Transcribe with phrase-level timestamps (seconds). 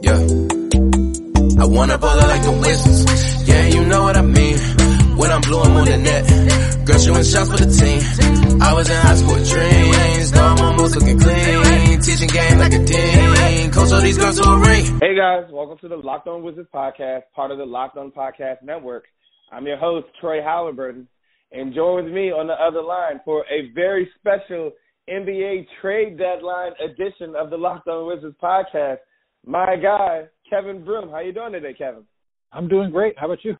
[0.00, 0.16] Yeah.
[1.60, 3.48] I wanna ball like the Wizards.
[3.48, 4.56] Yeah, you know what I mean.
[5.20, 6.24] When I'm blue, I'm on the net.
[6.86, 8.00] Girl shooting shots for the team.
[8.62, 10.32] I was in high school dreams.
[10.32, 12.00] Now I'm almost looking clean.
[12.00, 13.70] Teaching game like a dean.
[13.72, 14.84] Coach all these girls to a ring.
[15.04, 18.62] Hey guys, welcome to the Locked On Wizards podcast, part of the Locked On Podcast
[18.62, 19.04] Network.
[19.52, 21.08] I'm your host, Troy Halliburton,
[21.52, 24.72] and join with me on the other line for a very special
[25.10, 28.98] NBA trade deadline edition of the Locked On Wizards podcast.
[29.46, 31.10] My guy, Kevin Broom.
[31.10, 32.04] How you doing today, Kevin?
[32.52, 33.18] I'm doing great.
[33.18, 33.56] How about you?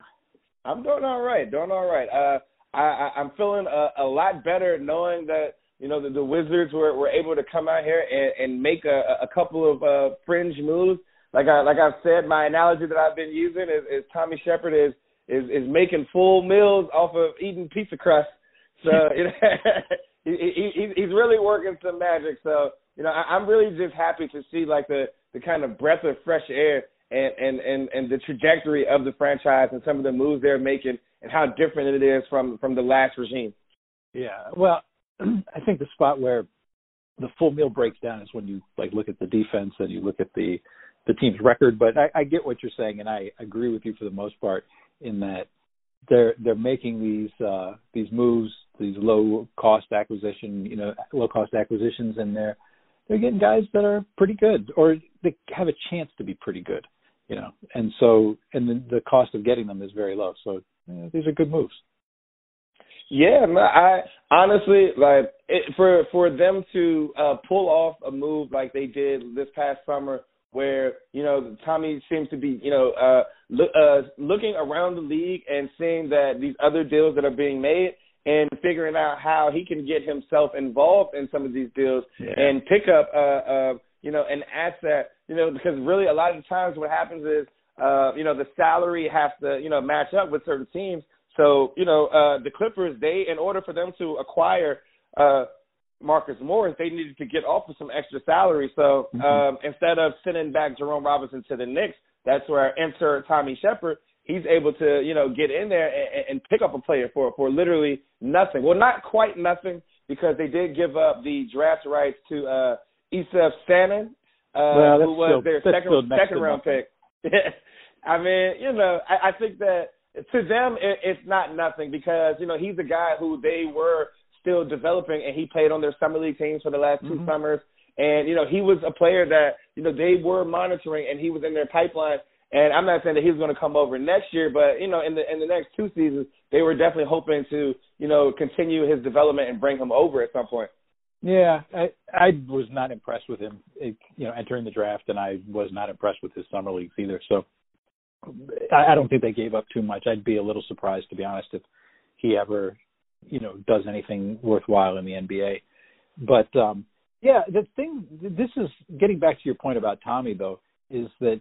[0.63, 1.49] I'm doing all right.
[1.49, 2.07] Doing all right.
[2.09, 2.39] Uh,
[2.73, 6.73] I, I, I'm feeling a, a lot better knowing that you know the, the Wizards
[6.73, 10.15] were, were able to come out here and, and make a, a couple of uh,
[10.25, 10.99] fringe moves.
[11.33, 14.73] Like I like I've said, my analogy that I've been using is, is Tommy Sheppard
[14.73, 14.93] is
[15.27, 18.29] is is making full meals off of eating pizza crust.
[18.83, 19.31] So you know,
[20.25, 22.37] he, he, he's really working some magic.
[22.43, 25.77] So you know, I, I'm really just happy to see like the the kind of
[25.77, 29.97] breath of fresh air and, and, and, and the trajectory of the franchise and some
[29.97, 33.53] of the moves they're making and how different it is from, from the last regime.
[34.13, 34.49] Yeah.
[34.55, 34.81] Well,
[35.19, 36.45] I think the spot where
[37.19, 40.01] the full meal breaks down is when you like look at the defense and you
[40.01, 40.57] look at the
[41.07, 41.79] the team's record.
[41.79, 44.39] But I, I get what you're saying, and I agree with you for the most
[44.39, 44.65] part
[45.01, 45.47] in that
[46.09, 51.53] they're they're making these uh, these moves, these low cost acquisition, you know, low cost
[51.53, 52.57] acquisitions, and they're
[53.07, 56.61] they're getting guys that are pretty good or they have a chance to be pretty
[56.61, 56.85] good
[57.31, 60.33] you know, and so and the, the cost of getting them is very low.
[60.43, 60.61] So
[61.13, 61.73] these are good moves.
[63.09, 68.73] Yeah, I honestly like it, for for them to uh, pull off a move like
[68.73, 73.23] they did this past summer, where you know Tommy seems to be you know uh,
[73.49, 77.61] look, uh, looking around the league and seeing that these other deals that are being
[77.61, 82.03] made and figuring out how he can get himself involved in some of these deals
[82.19, 82.33] yeah.
[82.35, 86.35] and pick up uh, uh, you know an asset you know, because really a lot
[86.35, 87.47] of the times what happens is,
[87.81, 91.03] uh, you know, the salary has to, you know, match up with certain teams.
[91.37, 94.79] So, you know, uh, the Clippers, they, in order for them to acquire,
[95.17, 95.45] uh,
[96.01, 98.71] Marcus Morris, they needed to get off of some extra salary.
[98.75, 99.21] So mm-hmm.
[99.21, 101.95] um, instead of sending back Jerome Robinson to the Knicks,
[102.25, 103.97] that's where enter Tommy Sheppard.
[104.23, 107.33] He's able to, you know, get in there and, and pick up a player for
[107.35, 108.61] for literally nothing.
[108.63, 112.75] Well, not quite nothing because they did give up the draft rights to uh,
[113.13, 114.15] Issuf Sanon,
[114.55, 116.89] uh, well, who was still, their second second round pick.
[118.03, 122.35] I mean, you know, I, I think that to them it, it's not nothing because
[122.39, 124.09] you know he's a guy who they were
[124.41, 127.25] still developing and he played on their summer league teams for the last 2 mm-hmm.
[127.29, 127.61] summers
[127.97, 131.29] and you know he was a player that you know they were monitoring and he
[131.29, 132.17] was in their pipeline
[132.51, 135.01] and I'm not saying that he's going to come over next year but you know
[135.05, 138.89] in the in the next two seasons they were definitely hoping to you know continue
[138.89, 140.69] his development and bring him over at some point.
[141.21, 145.39] Yeah, I I was not impressed with him, you know, entering the draft, and I
[145.47, 147.21] was not impressed with his summer leagues either.
[147.29, 147.45] So
[148.71, 150.05] I, I don't think they gave up too much.
[150.07, 151.61] I'd be a little surprised, to be honest, if
[152.17, 152.75] he ever,
[153.29, 155.61] you know, does anything worthwhile in the NBA.
[156.17, 156.85] But um
[157.21, 158.67] yeah, the thing, this is
[158.99, 160.59] getting back to your point about Tommy though,
[160.89, 161.39] is that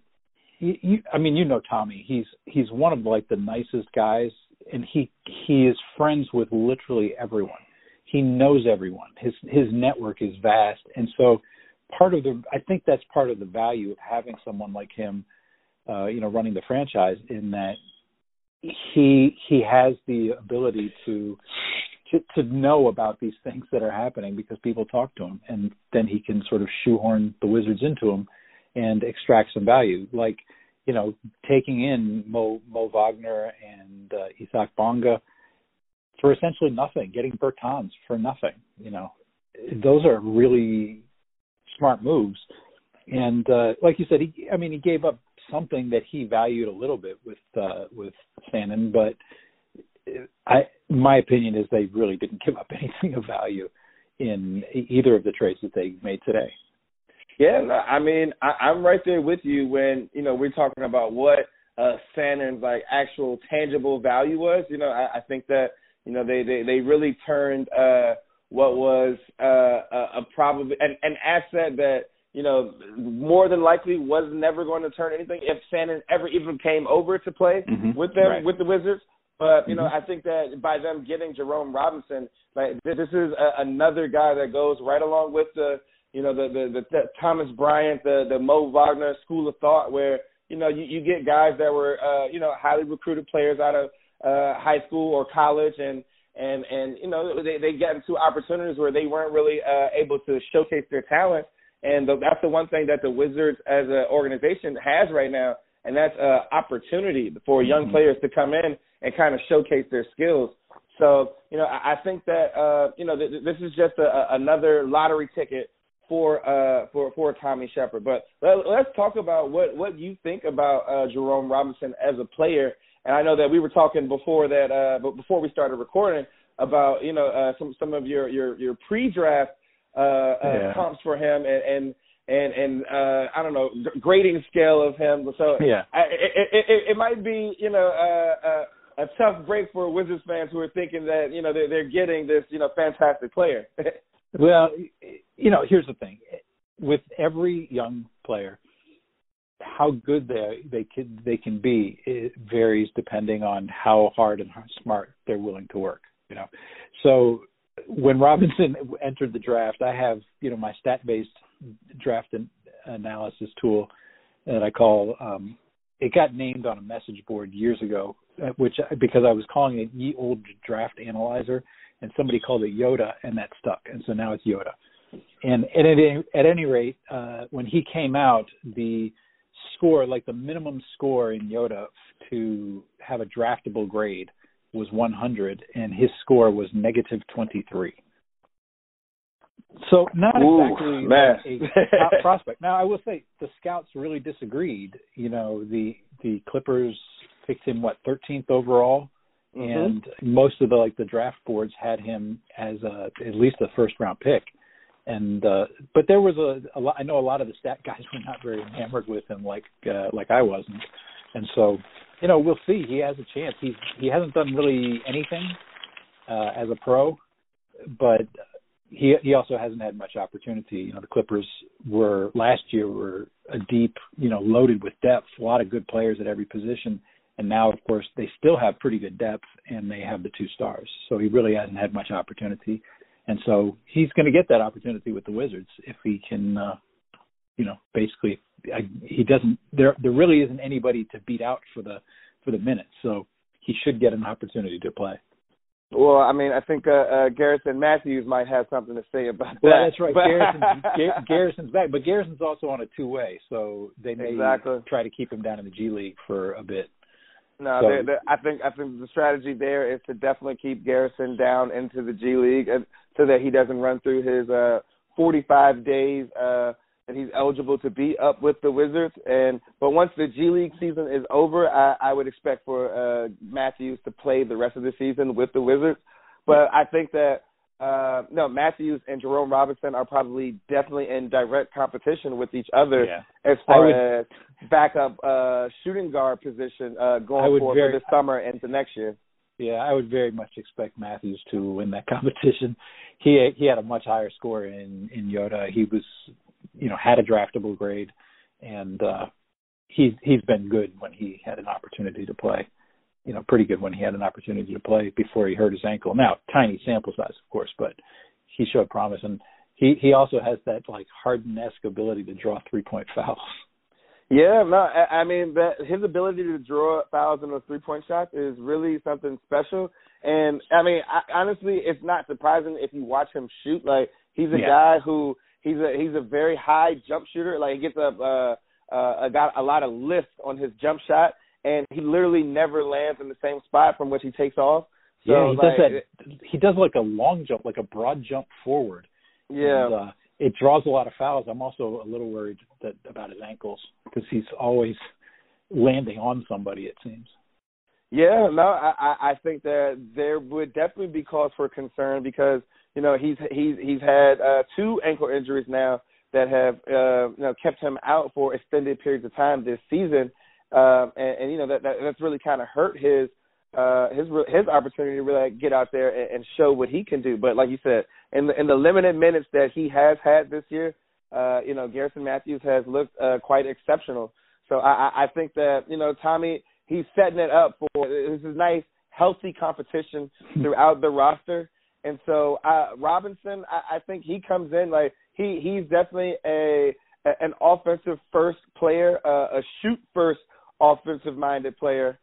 [0.59, 2.05] he, you, I mean, you know Tommy.
[2.07, 4.31] He's he's one of like the nicest guys,
[4.71, 5.11] and he
[5.47, 7.55] he is friends with literally everyone
[8.11, 9.11] he knows everyone.
[9.19, 11.41] His his network is vast, and so
[11.97, 15.25] part of the I think that's part of the value of having someone like him,
[15.89, 17.75] uh, you know, running the franchise in that
[18.63, 21.39] he he has the ability to
[22.11, 25.71] to, to know about these things that are happening because people talk to him, and
[25.93, 28.27] then he can sort of shoehorn the Wizards into them
[28.75, 30.39] and extract some value, like
[30.87, 31.15] you know
[31.49, 35.21] taking in Mo Mo Wagner and uh, Isaac Bonga
[36.21, 38.55] for essentially nothing, getting Bertans for nothing.
[38.79, 39.13] You know,
[39.83, 41.03] those are really
[41.79, 42.39] smart moves.
[43.09, 45.19] And uh, like you said, he I mean he gave up
[45.51, 48.15] something that he valued a little bit with uh, with
[48.51, 49.15] Sanon, but
[50.47, 53.69] I my opinion is they really didn't give up anything of value
[54.19, 56.53] in either of the trades that they made today.
[57.39, 61.13] Yeah, I mean I, I'm right there with you when you know we're talking about
[61.13, 61.39] what
[61.79, 64.65] uh Sanon's like actual tangible value was.
[64.69, 65.71] You know, I, I think that
[66.05, 68.15] you know, they they they really turned uh,
[68.49, 69.45] what was uh,
[69.97, 72.01] a, a probably an, an asset that
[72.33, 76.59] you know, more than likely was never going to turn anything if Sanon ever even
[76.59, 77.97] came over to play Mhm.
[77.97, 78.45] with them Right.
[78.45, 79.03] with the Wizards.
[79.39, 79.93] But you know, Mhm.
[79.93, 84.53] I think that by them getting Jerome Robinson, like this is a, another guy that
[84.53, 85.81] goes right along with the,
[86.13, 89.91] you know, the the, the, the Thomas Bryant, the the Mo Wagner school of thought,
[89.91, 93.59] where you know you, you get guys that were, uh, you know, highly recruited players
[93.59, 93.91] out of
[94.25, 96.05] uh, high school or college, and
[96.37, 100.19] and and you know they they get into opportunities where they weren't really uh, able
[100.21, 101.47] to showcase their talent,
[101.83, 105.57] and the, that's the one thing that the Wizards as an organization has right now,
[105.85, 107.93] and that's uh, opportunity for young Mhm.
[107.93, 110.51] players to come in and kind of showcase their skills.
[110.99, 114.03] So you know I, I think that uh, you know th- this is just a,
[114.03, 115.71] a, another lottery ticket
[116.09, 118.05] for uh for for Tommy Sheppard.
[118.05, 122.25] But let, let's talk about what what you think about uh Jerome Robinson as a
[122.25, 122.73] player.
[123.05, 126.27] And I know that we were talking before that uh but before we started recording
[126.59, 129.53] about you know uh some some of your your your pre-draft
[129.97, 130.75] uh, uh Yeah.
[130.75, 131.95] comps for him and and
[132.29, 133.71] and and uh I don't know
[134.01, 135.29] grading scale of him.
[135.39, 135.83] So Yeah.
[135.93, 138.65] I, it, it, it, might be you know uh, uh
[138.99, 142.27] a tough break for Wizards fans who are thinking that you know they're, they're getting
[142.27, 143.67] this you know fantastic player.
[144.39, 144.71] Well,
[145.37, 146.21] you know, here's the thing:
[146.81, 148.60] with every young player,
[149.61, 154.51] how good they they can they can be it varies depending on how hard and
[154.51, 156.03] how smart they're willing to work.
[156.29, 156.47] You know,
[157.03, 157.43] so
[157.87, 161.31] when Robinson entered the draft, I have you know my stat based
[161.99, 162.51] draft an-
[162.87, 163.89] analysis tool
[164.47, 165.17] that I call.
[165.21, 165.57] Um,
[166.01, 169.81] it got named on a message board years ago, uh, which because I was calling
[169.81, 171.63] it Ye Old Draft Analyzer,
[172.01, 174.73] and somebody called it Yoda, and that stuck, and so now it's Yoda.
[175.43, 178.47] And, and at, any, at any rate, uh, when he came out,
[178.77, 179.13] the
[179.77, 181.87] score, like the minimum score in Yoda
[182.31, 184.31] to have a draftable grade,
[184.73, 187.93] was 100, and his score was negative 23.
[189.91, 192.61] So not Ooh, exactly like a top prospect.
[192.61, 194.99] Now I will say the scouts really disagreed.
[195.15, 196.99] You know, the the Clippers
[197.47, 199.09] picked him what 13th overall,
[199.57, 199.85] Mhm.
[199.85, 203.69] and most of the like the draft boards had him as a at least a
[203.77, 204.43] first round pick.
[205.07, 207.79] And uh but there was a, a lot I know a lot of the stat
[207.85, 210.83] guys were not very enamored with him like uh, like I wasn't,
[211.35, 211.79] and so
[212.21, 212.85] you know we'll see.
[212.89, 213.55] He has a chance.
[213.61, 215.49] He's he hasn't done really anything
[216.29, 217.17] uh as a pro
[217.99, 218.23] but
[218.89, 220.77] he he also hasn't had much opportunity.
[220.77, 221.47] You know the Clippers
[221.89, 225.87] were last year were a deep you know loaded with depth a lot of good
[225.89, 227.01] players at every position.
[227.39, 230.47] And now of course they still have pretty good depth and they have the two
[230.55, 230.91] stars.
[231.09, 232.83] So he really hasn't had much opportunity
[233.31, 236.75] and so he's going to get that opportunity with the Wizards if he can, uh,
[237.57, 239.59] you know, basically I, he doesn't.
[239.73, 241.97] There there really isn't anybody to beat out for the
[242.45, 243.27] for the minutes, so
[243.61, 245.15] he should get an opportunity to play.
[245.93, 249.57] Well, I mean, I think uh, uh, Garrison Matthews might have something to say about
[249.63, 249.87] Well, that.
[249.91, 250.15] that's right.
[250.15, 254.79] Garrison's, Gar- Garrison's back, but Garrison's also on a two way, so they may Exactly.
[254.87, 256.91] try to keep him down in the G League for a bit.
[257.59, 260.85] No, So- they're, they're, I think I think the strategy there is to definitely keep
[260.85, 262.87] Garrison down into the G League and,
[263.17, 264.81] so that he doesn't run through his uh,
[265.17, 266.73] 45 days uh,
[267.07, 269.15] that he's eligible to be up with the Wizards.
[269.27, 273.29] And but once the G League season is over, I, I would expect for uh,
[273.43, 275.99] Matthews to play the rest of the season with the Wizards.
[276.47, 277.43] But I think that
[277.81, 283.05] uh, no Matthews and Jerome Robinson are probably definitely in direct competition with each other
[283.05, 283.23] Yeah.
[283.51, 284.27] as far would- as
[284.71, 288.95] backup uh shooting guard position uh going forward very- for this summer and the next
[288.95, 289.17] year.
[289.61, 292.75] Yeah, I would very much expect Matthews to win that competition.
[293.19, 295.71] He he had a much higher score in in Yoda.
[295.71, 296.03] He was,
[296.79, 298.11] you know, had a draftable grade,
[298.63, 299.27] and uh,
[299.89, 302.67] he's he's been good when he had an opportunity to play.
[303.27, 305.85] You know, pretty good when he had an opportunity to play before he hurt his
[305.85, 306.15] ankle.
[306.15, 307.93] Now, tiny sample size, of course, but
[308.57, 309.43] he showed promise, and
[309.75, 313.39] he he also has that like Harden-esque ability to draw three point fouls.
[314.31, 318.05] Yeah, no, I, I mean that his ability to draw fouls in those three point
[318.07, 319.91] shots is really something special.
[320.23, 323.85] And I mean, I, honestly, it's not surprising if you watch him shoot.
[323.85, 324.69] Like he's a Yeah.
[324.69, 327.59] guy who he's a he's a very high jump shooter.
[327.59, 328.57] Like he gets a
[328.93, 331.35] uh, uh, got a lot of lift on his jump shot,
[331.65, 334.87] and he literally never lands in the same spot from which he takes off.
[335.27, 336.39] So, yeah, he like, does that.
[336.51, 339.07] He does like a long jump, like a broad jump forward.
[339.49, 341.47] Yeah, And, uh, it draws a lot of fouls.
[341.49, 344.97] I'm also a little worried that about his ankles because he's always
[345.71, 346.85] landing on somebody.
[346.85, 347.29] It seems.
[348.11, 352.63] Yeah, no, I I think that there would definitely be cause for concern because
[352.97, 356.01] you know he's he's he's had uh, two ankle injuries now
[356.33, 360.33] that have uh, you know kept him out for extended periods of time this season,
[360.73, 363.29] um, and, and you know that, that that's really kind of hurt his
[363.77, 367.05] uh his his opportunity to really like, get out there and, and show what he
[367.05, 367.37] can do.
[367.37, 370.65] But like you said, in the in the limited minutes that he has had this
[370.69, 370.95] year,
[371.33, 374.33] uh, you know, Garrison Matthews has looked uh, quite exceptional.
[374.69, 378.57] So I, I think that you know Tommy he's setting it up for this is
[378.57, 381.71] nice, healthy competition throughout the roster.
[382.05, 386.95] And so uh, Robinson, I, I think he comes in like he he's definitely a,
[387.41, 390.41] an offensive first player, uh, a shoot first
[390.81, 392.19] offensive minded player.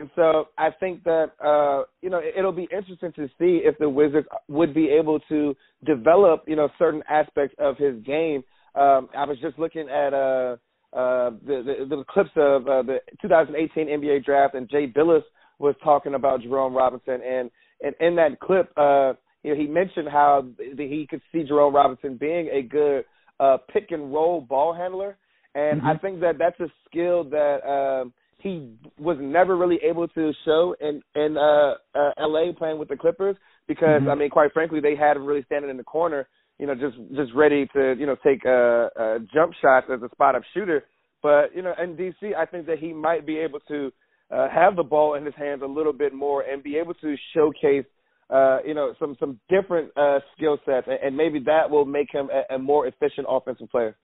[0.00, 3.88] And so I think that uh, you know it'll be interesting to see if the
[3.88, 5.54] Wizards would be able to
[5.84, 8.42] develop you know certain aspects of his game.
[8.74, 10.56] Um, I was just looking at uh,
[10.96, 15.22] uh, the, the the clips of uh, the 2018 NBA draft, and Jay Bilas
[15.58, 17.50] was talking about Jerome Robinson, and
[17.82, 22.16] and in that clip, uh, you know, he mentioned how he could see Jerome Robinson
[22.16, 23.04] being a good
[23.38, 25.18] uh, pick and roll ball handler,
[25.54, 25.88] and mm-hmm.
[25.88, 28.08] I think that that's a skill that uh,
[28.42, 32.96] he was never really able to show in in uh, uh, LA playing with the
[32.96, 33.36] Clippers
[33.68, 34.10] because mm-hmm.
[34.10, 36.28] I mean, quite frankly, they had him really standing in the corner,
[36.58, 40.08] you know, just just ready to you know take a, a jump shots as a
[40.10, 40.84] spot up shooter.
[41.22, 43.92] But you know, in DC, I think that he might be able to
[44.30, 47.16] uh, have the ball in his hands a little bit more and be able to
[47.34, 47.84] showcase
[48.30, 52.06] uh, you know, some some different uh, skill sets, and, and maybe that will make
[52.12, 53.96] him a, a more efficient offensive player.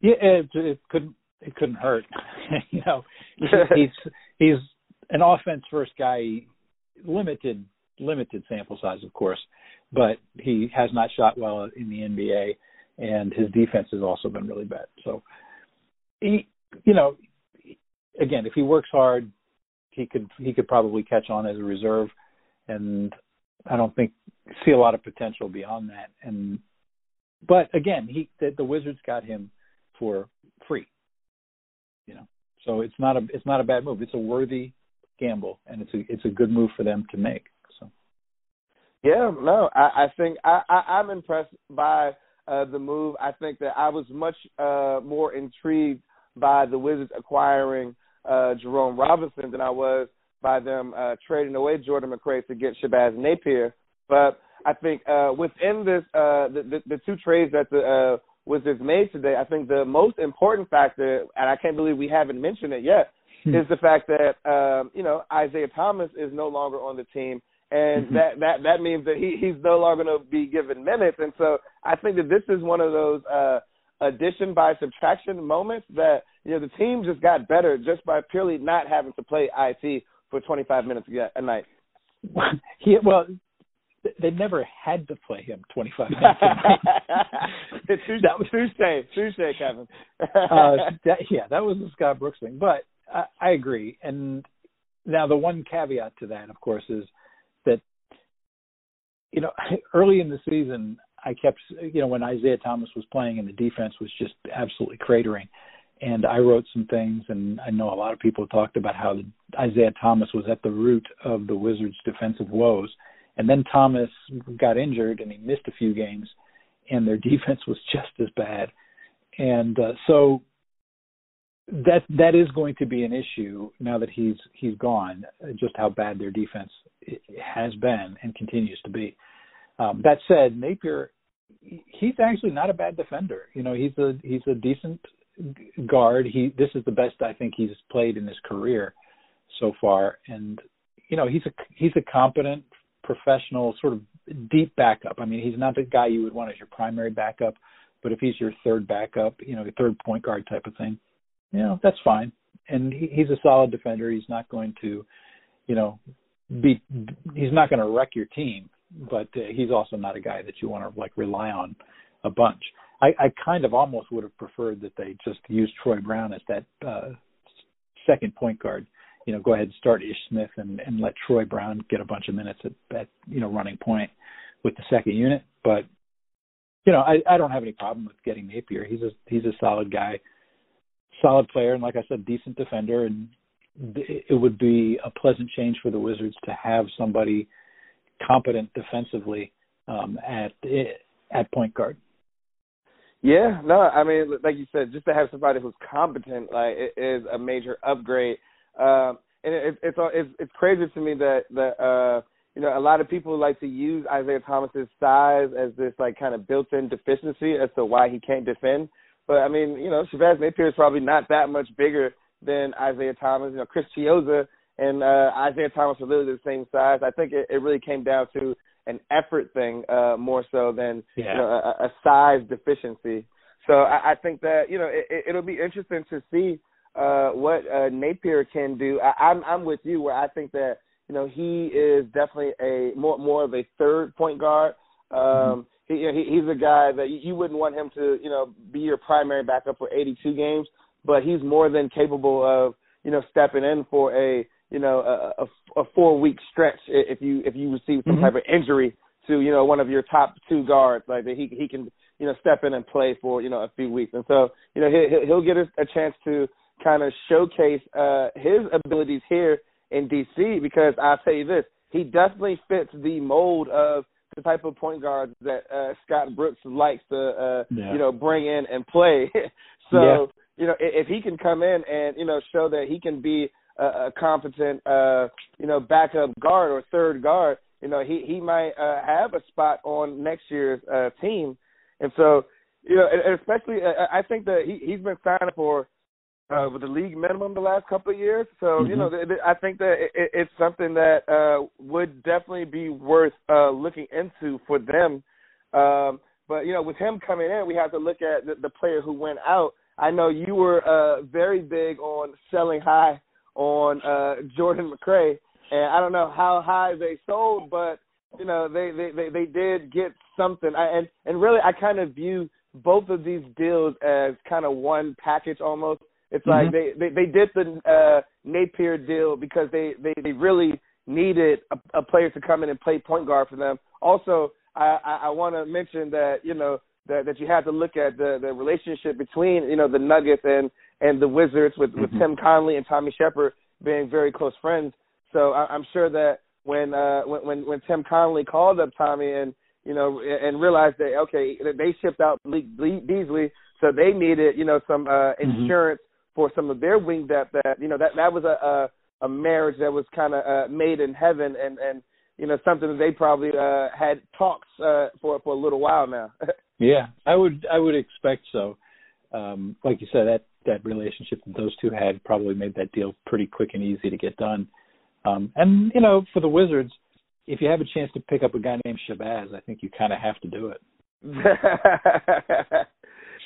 [0.00, 2.04] Yeah, it, it couldn't it couldn't hurt.
[2.70, 3.04] you know,
[3.74, 3.90] he's
[4.38, 4.58] he's
[5.10, 6.40] an offense first guy,
[7.04, 7.64] limited
[7.98, 9.38] limited sample size, of course,
[9.92, 12.56] but he has not shot well in the NBA,
[12.98, 14.86] and his defense has also been really bad.
[15.04, 15.22] So,
[16.20, 16.48] he,
[16.84, 17.16] you know,
[18.20, 19.30] again, if he works hard,
[19.90, 22.08] he could he could probably catch on as a reserve,
[22.68, 23.12] and
[23.66, 24.12] I don't think
[24.64, 26.10] see a lot of potential beyond that.
[26.22, 26.60] And
[27.46, 29.50] but again, he the, the Wizards got him
[29.98, 30.28] for
[30.68, 30.86] free.
[32.64, 34.02] So it's not a it's not a bad move.
[34.02, 34.72] It's a worthy
[35.18, 37.44] gamble, and it's a it's a good move for them to make.
[37.78, 37.90] So.
[39.02, 42.10] Yeah, no, I, I think I, I I'm impressed by
[42.46, 43.16] uh, the move.
[43.20, 46.02] I think that I was much uh, more intrigued
[46.36, 47.94] by the Wizards acquiring
[48.28, 50.08] uh, Jerome Robinson than I was
[50.42, 53.74] by them uh, trading away Jordan McRae to get Shabazz Napier.
[54.08, 58.16] But I think uh, within this, uh, the, the, the two trades that the uh,
[58.50, 62.40] Wizards made today, I think the most important factor, and I can't believe we haven't
[62.40, 63.12] mentioned it yet,
[63.44, 63.54] hmm.
[63.54, 67.40] is the fact that um, you know Isaiah Thomas is no longer on the team,
[67.70, 68.14] and mm-hmm.
[68.14, 71.32] that that that means that he he's no longer going to be given minutes, and
[71.38, 73.60] so I think that this is one of those uh,
[74.00, 78.58] addition by subtraction moments that you know the team just got better just by purely
[78.58, 81.66] not having to play IT for 25 minutes a night.
[82.78, 83.26] he, well,
[84.20, 87.88] they never had to play him 25 minutes a
[88.22, 89.86] that was Tuesday, Tuesday, Kevin.
[90.20, 92.58] uh, that, yeah, that was the Scott Brooks thing.
[92.58, 93.98] But I, I agree.
[94.02, 94.44] And
[95.04, 97.04] now the one caveat to that, of course, is
[97.66, 97.80] that
[99.32, 99.52] you know
[99.94, 103.52] early in the season I kept you know when Isaiah Thomas was playing and the
[103.52, 105.48] defense was just absolutely cratering
[106.02, 109.18] and I wrote some things, and I know a lot of people talked about how
[109.58, 112.90] Isaiah Thomas was at the root of the Wizards' defensive woes.
[113.36, 114.10] And then Thomas
[114.58, 116.28] got injured, and he missed a few games,
[116.90, 118.70] and their defense was just as bad.
[119.38, 120.42] And uh, so
[121.68, 125.24] that that is going to be an issue now that he's he's gone.
[125.58, 126.70] Just how bad their defense
[127.42, 129.16] has been and continues to be.
[129.78, 131.12] Um, that said, Napier,
[131.60, 133.44] he's actually not a bad defender.
[133.54, 135.00] You know, he's a he's a decent
[135.86, 136.26] guard.
[136.26, 138.94] He this is the best I think he's played in his career
[139.58, 140.60] so far, and
[141.08, 142.64] you know he's a he's a competent
[143.02, 144.00] professional sort of
[144.50, 145.16] deep backup.
[145.18, 147.54] I mean, he's not the guy you would want as your primary backup,
[148.02, 150.98] but if he's your third backup, you know, third point guard type of thing,
[151.52, 152.32] you know, that's fine.
[152.68, 154.10] And he, he's a solid defender.
[154.10, 155.04] He's not going to,
[155.66, 155.98] you know,
[156.60, 156.82] be
[157.34, 158.68] he's not going to wreck your team,
[159.10, 161.76] but uh, he's also not a guy that you want to like rely on
[162.24, 162.62] a bunch.
[163.02, 166.40] I, I kind of almost would have preferred that they just used Troy Brown as
[166.48, 167.10] that uh,
[168.06, 168.86] second point guard.
[169.26, 172.04] You know, go ahead and start Ish Smith and, and let Troy Brown get a
[172.04, 174.10] bunch of minutes at, at you know running point
[174.64, 175.42] with the second unit.
[175.62, 175.84] But
[176.86, 178.84] you know, I, I don't have any problem with getting Napier.
[178.84, 180.20] He's a he's a solid guy,
[181.20, 183.06] solid player, and like I said, decent defender.
[183.06, 183.28] And
[183.96, 187.48] it would be a pleasant change for the Wizards to have somebody
[188.26, 189.52] competent defensively
[189.88, 190.52] um, at
[191.32, 191.96] at point guard.
[193.22, 197.22] Yeah, no, I mean, like you said, just to have somebody who's competent, like, is
[197.30, 198.38] a major upgrade.
[198.80, 202.22] Um, and it, it's it's it's crazy to me that that uh,
[202.54, 206.18] you know a lot of people like to use Isaiah Thomas's size as this like
[206.18, 208.88] kind of built-in deficiency as to why he can't defend.
[209.26, 213.14] But I mean, you know, Shabazz Napier is probably not that much bigger than Isaiah
[213.14, 213.52] Thomas.
[213.52, 214.46] You know, Chris Chiozza
[214.78, 217.00] and uh, Isaiah Thomas are literally the same size.
[217.02, 218.54] I think it, it really came down to
[218.86, 221.32] an effort thing uh, more so than yeah.
[221.32, 223.26] you know, a, a size deficiency.
[223.66, 226.58] So I, I think that you know it, it'll be interesting to see
[226.94, 229.00] uh, what uh, Napier can do.
[229.00, 230.78] I, I'm I'm with you where I think that
[231.08, 234.74] you know he is definitely a more more of a third point guard.
[235.10, 235.94] Um, mm-hmm.
[235.94, 238.96] he, he he's a guy that you wouldn't want him to you know be your
[238.96, 240.68] primary backup for 82 games,
[241.04, 245.42] but he's more than capable of you know stepping in for a you know a,
[245.42, 248.22] a, a four week stretch if you if you receive some mm-hmm.
[248.22, 251.48] type of injury to you know one of your top two guards like that he
[251.56, 254.24] he can you know step in and play for you know a few weeks and
[254.28, 256.46] so you know he he'll get a, a chance to
[256.82, 259.58] kind of showcase uh his abilities here
[259.90, 264.04] in DC because I'll tell you this he definitely fits the mold of
[264.36, 267.92] the type of point guard that uh Scott Brooks likes to uh yeah.
[267.92, 269.30] you know bring in and play
[269.90, 270.26] so yeah.
[270.56, 273.48] you know if he can come in and you know show that he can be
[273.78, 278.40] a, a competent uh you know backup guard or third guard you know, he he
[278.40, 281.56] might uh, have a spot on next year's uh, team,
[282.00, 282.44] and so
[282.82, 285.88] you know, and especially uh, I think that he he's been signed for
[286.50, 288.46] uh, with the league minimum the last couple of years.
[288.58, 288.90] So mm-hmm.
[288.90, 292.88] you know, th- th- I think that it, it's something that uh, would definitely be
[292.88, 295.22] worth uh, looking into for them.
[295.72, 298.70] Um, but you know, with him coming in, we have to look at the, the
[298.70, 299.72] player who went out.
[299.98, 303.20] I know you were uh, very big on selling high
[303.54, 305.36] on uh, Jordan McRae
[305.70, 308.00] and I don't know how high they sold, but
[308.38, 310.74] you know they they they, they did get something.
[310.76, 314.72] I, and and really, I kind of view both of these deals as kind of
[314.76, 316.02] one package almost.
[316.30, 316.64] It's mm-hmm.
[316.64, 321.60] like they, they they did the uh, Napier deal because they they they really needed
[321.70, 323.78] a, a player to come in and play point guard for them.
[324.00, 327.70] Also, I I, I want to mention that you know that that you have to
[327.70, 330.70] look at the the relationship between you know the Nuggets and
[331.00, 332.18] and the Wizards with with mm-hmm.
[332.18, 334.92] Tim Connelly and Tommy Sheppard being very close friends.
[335.32, 339.32] So I, I'm sure that when uh when when when Tim Connelly called up Tommy
[339.32, 344.64] and you know and realized that okay they shipped out Beasley so they needed you
[344.64, 345.62] know some uh mm-hmm.
[345.62, 346.00] insurance.
[346.34, 349.28] For some of their wing depth that you know that that was a a, a
[349.28, 352.02] marriage that was kind of uh, made in heaven and and
[352.38, 356.06] you know something that they probably uh had talks uh for for a little while
[356.06, 356.32] now.
[356.78, 358.76] yeah, I would I would expect so.
[359.32, 363.14] Um like you said that that relationship that those two had probably made that deal
[363.26, 364.68] pretty quick and easy to get done.
[365.24, 366.92] Um, and you know, for the Wizards,
[367.46, 369.90] if you have a chance to pick up a guy named Shabazz, I think you
[369.96, 370.80] kind of have to do it.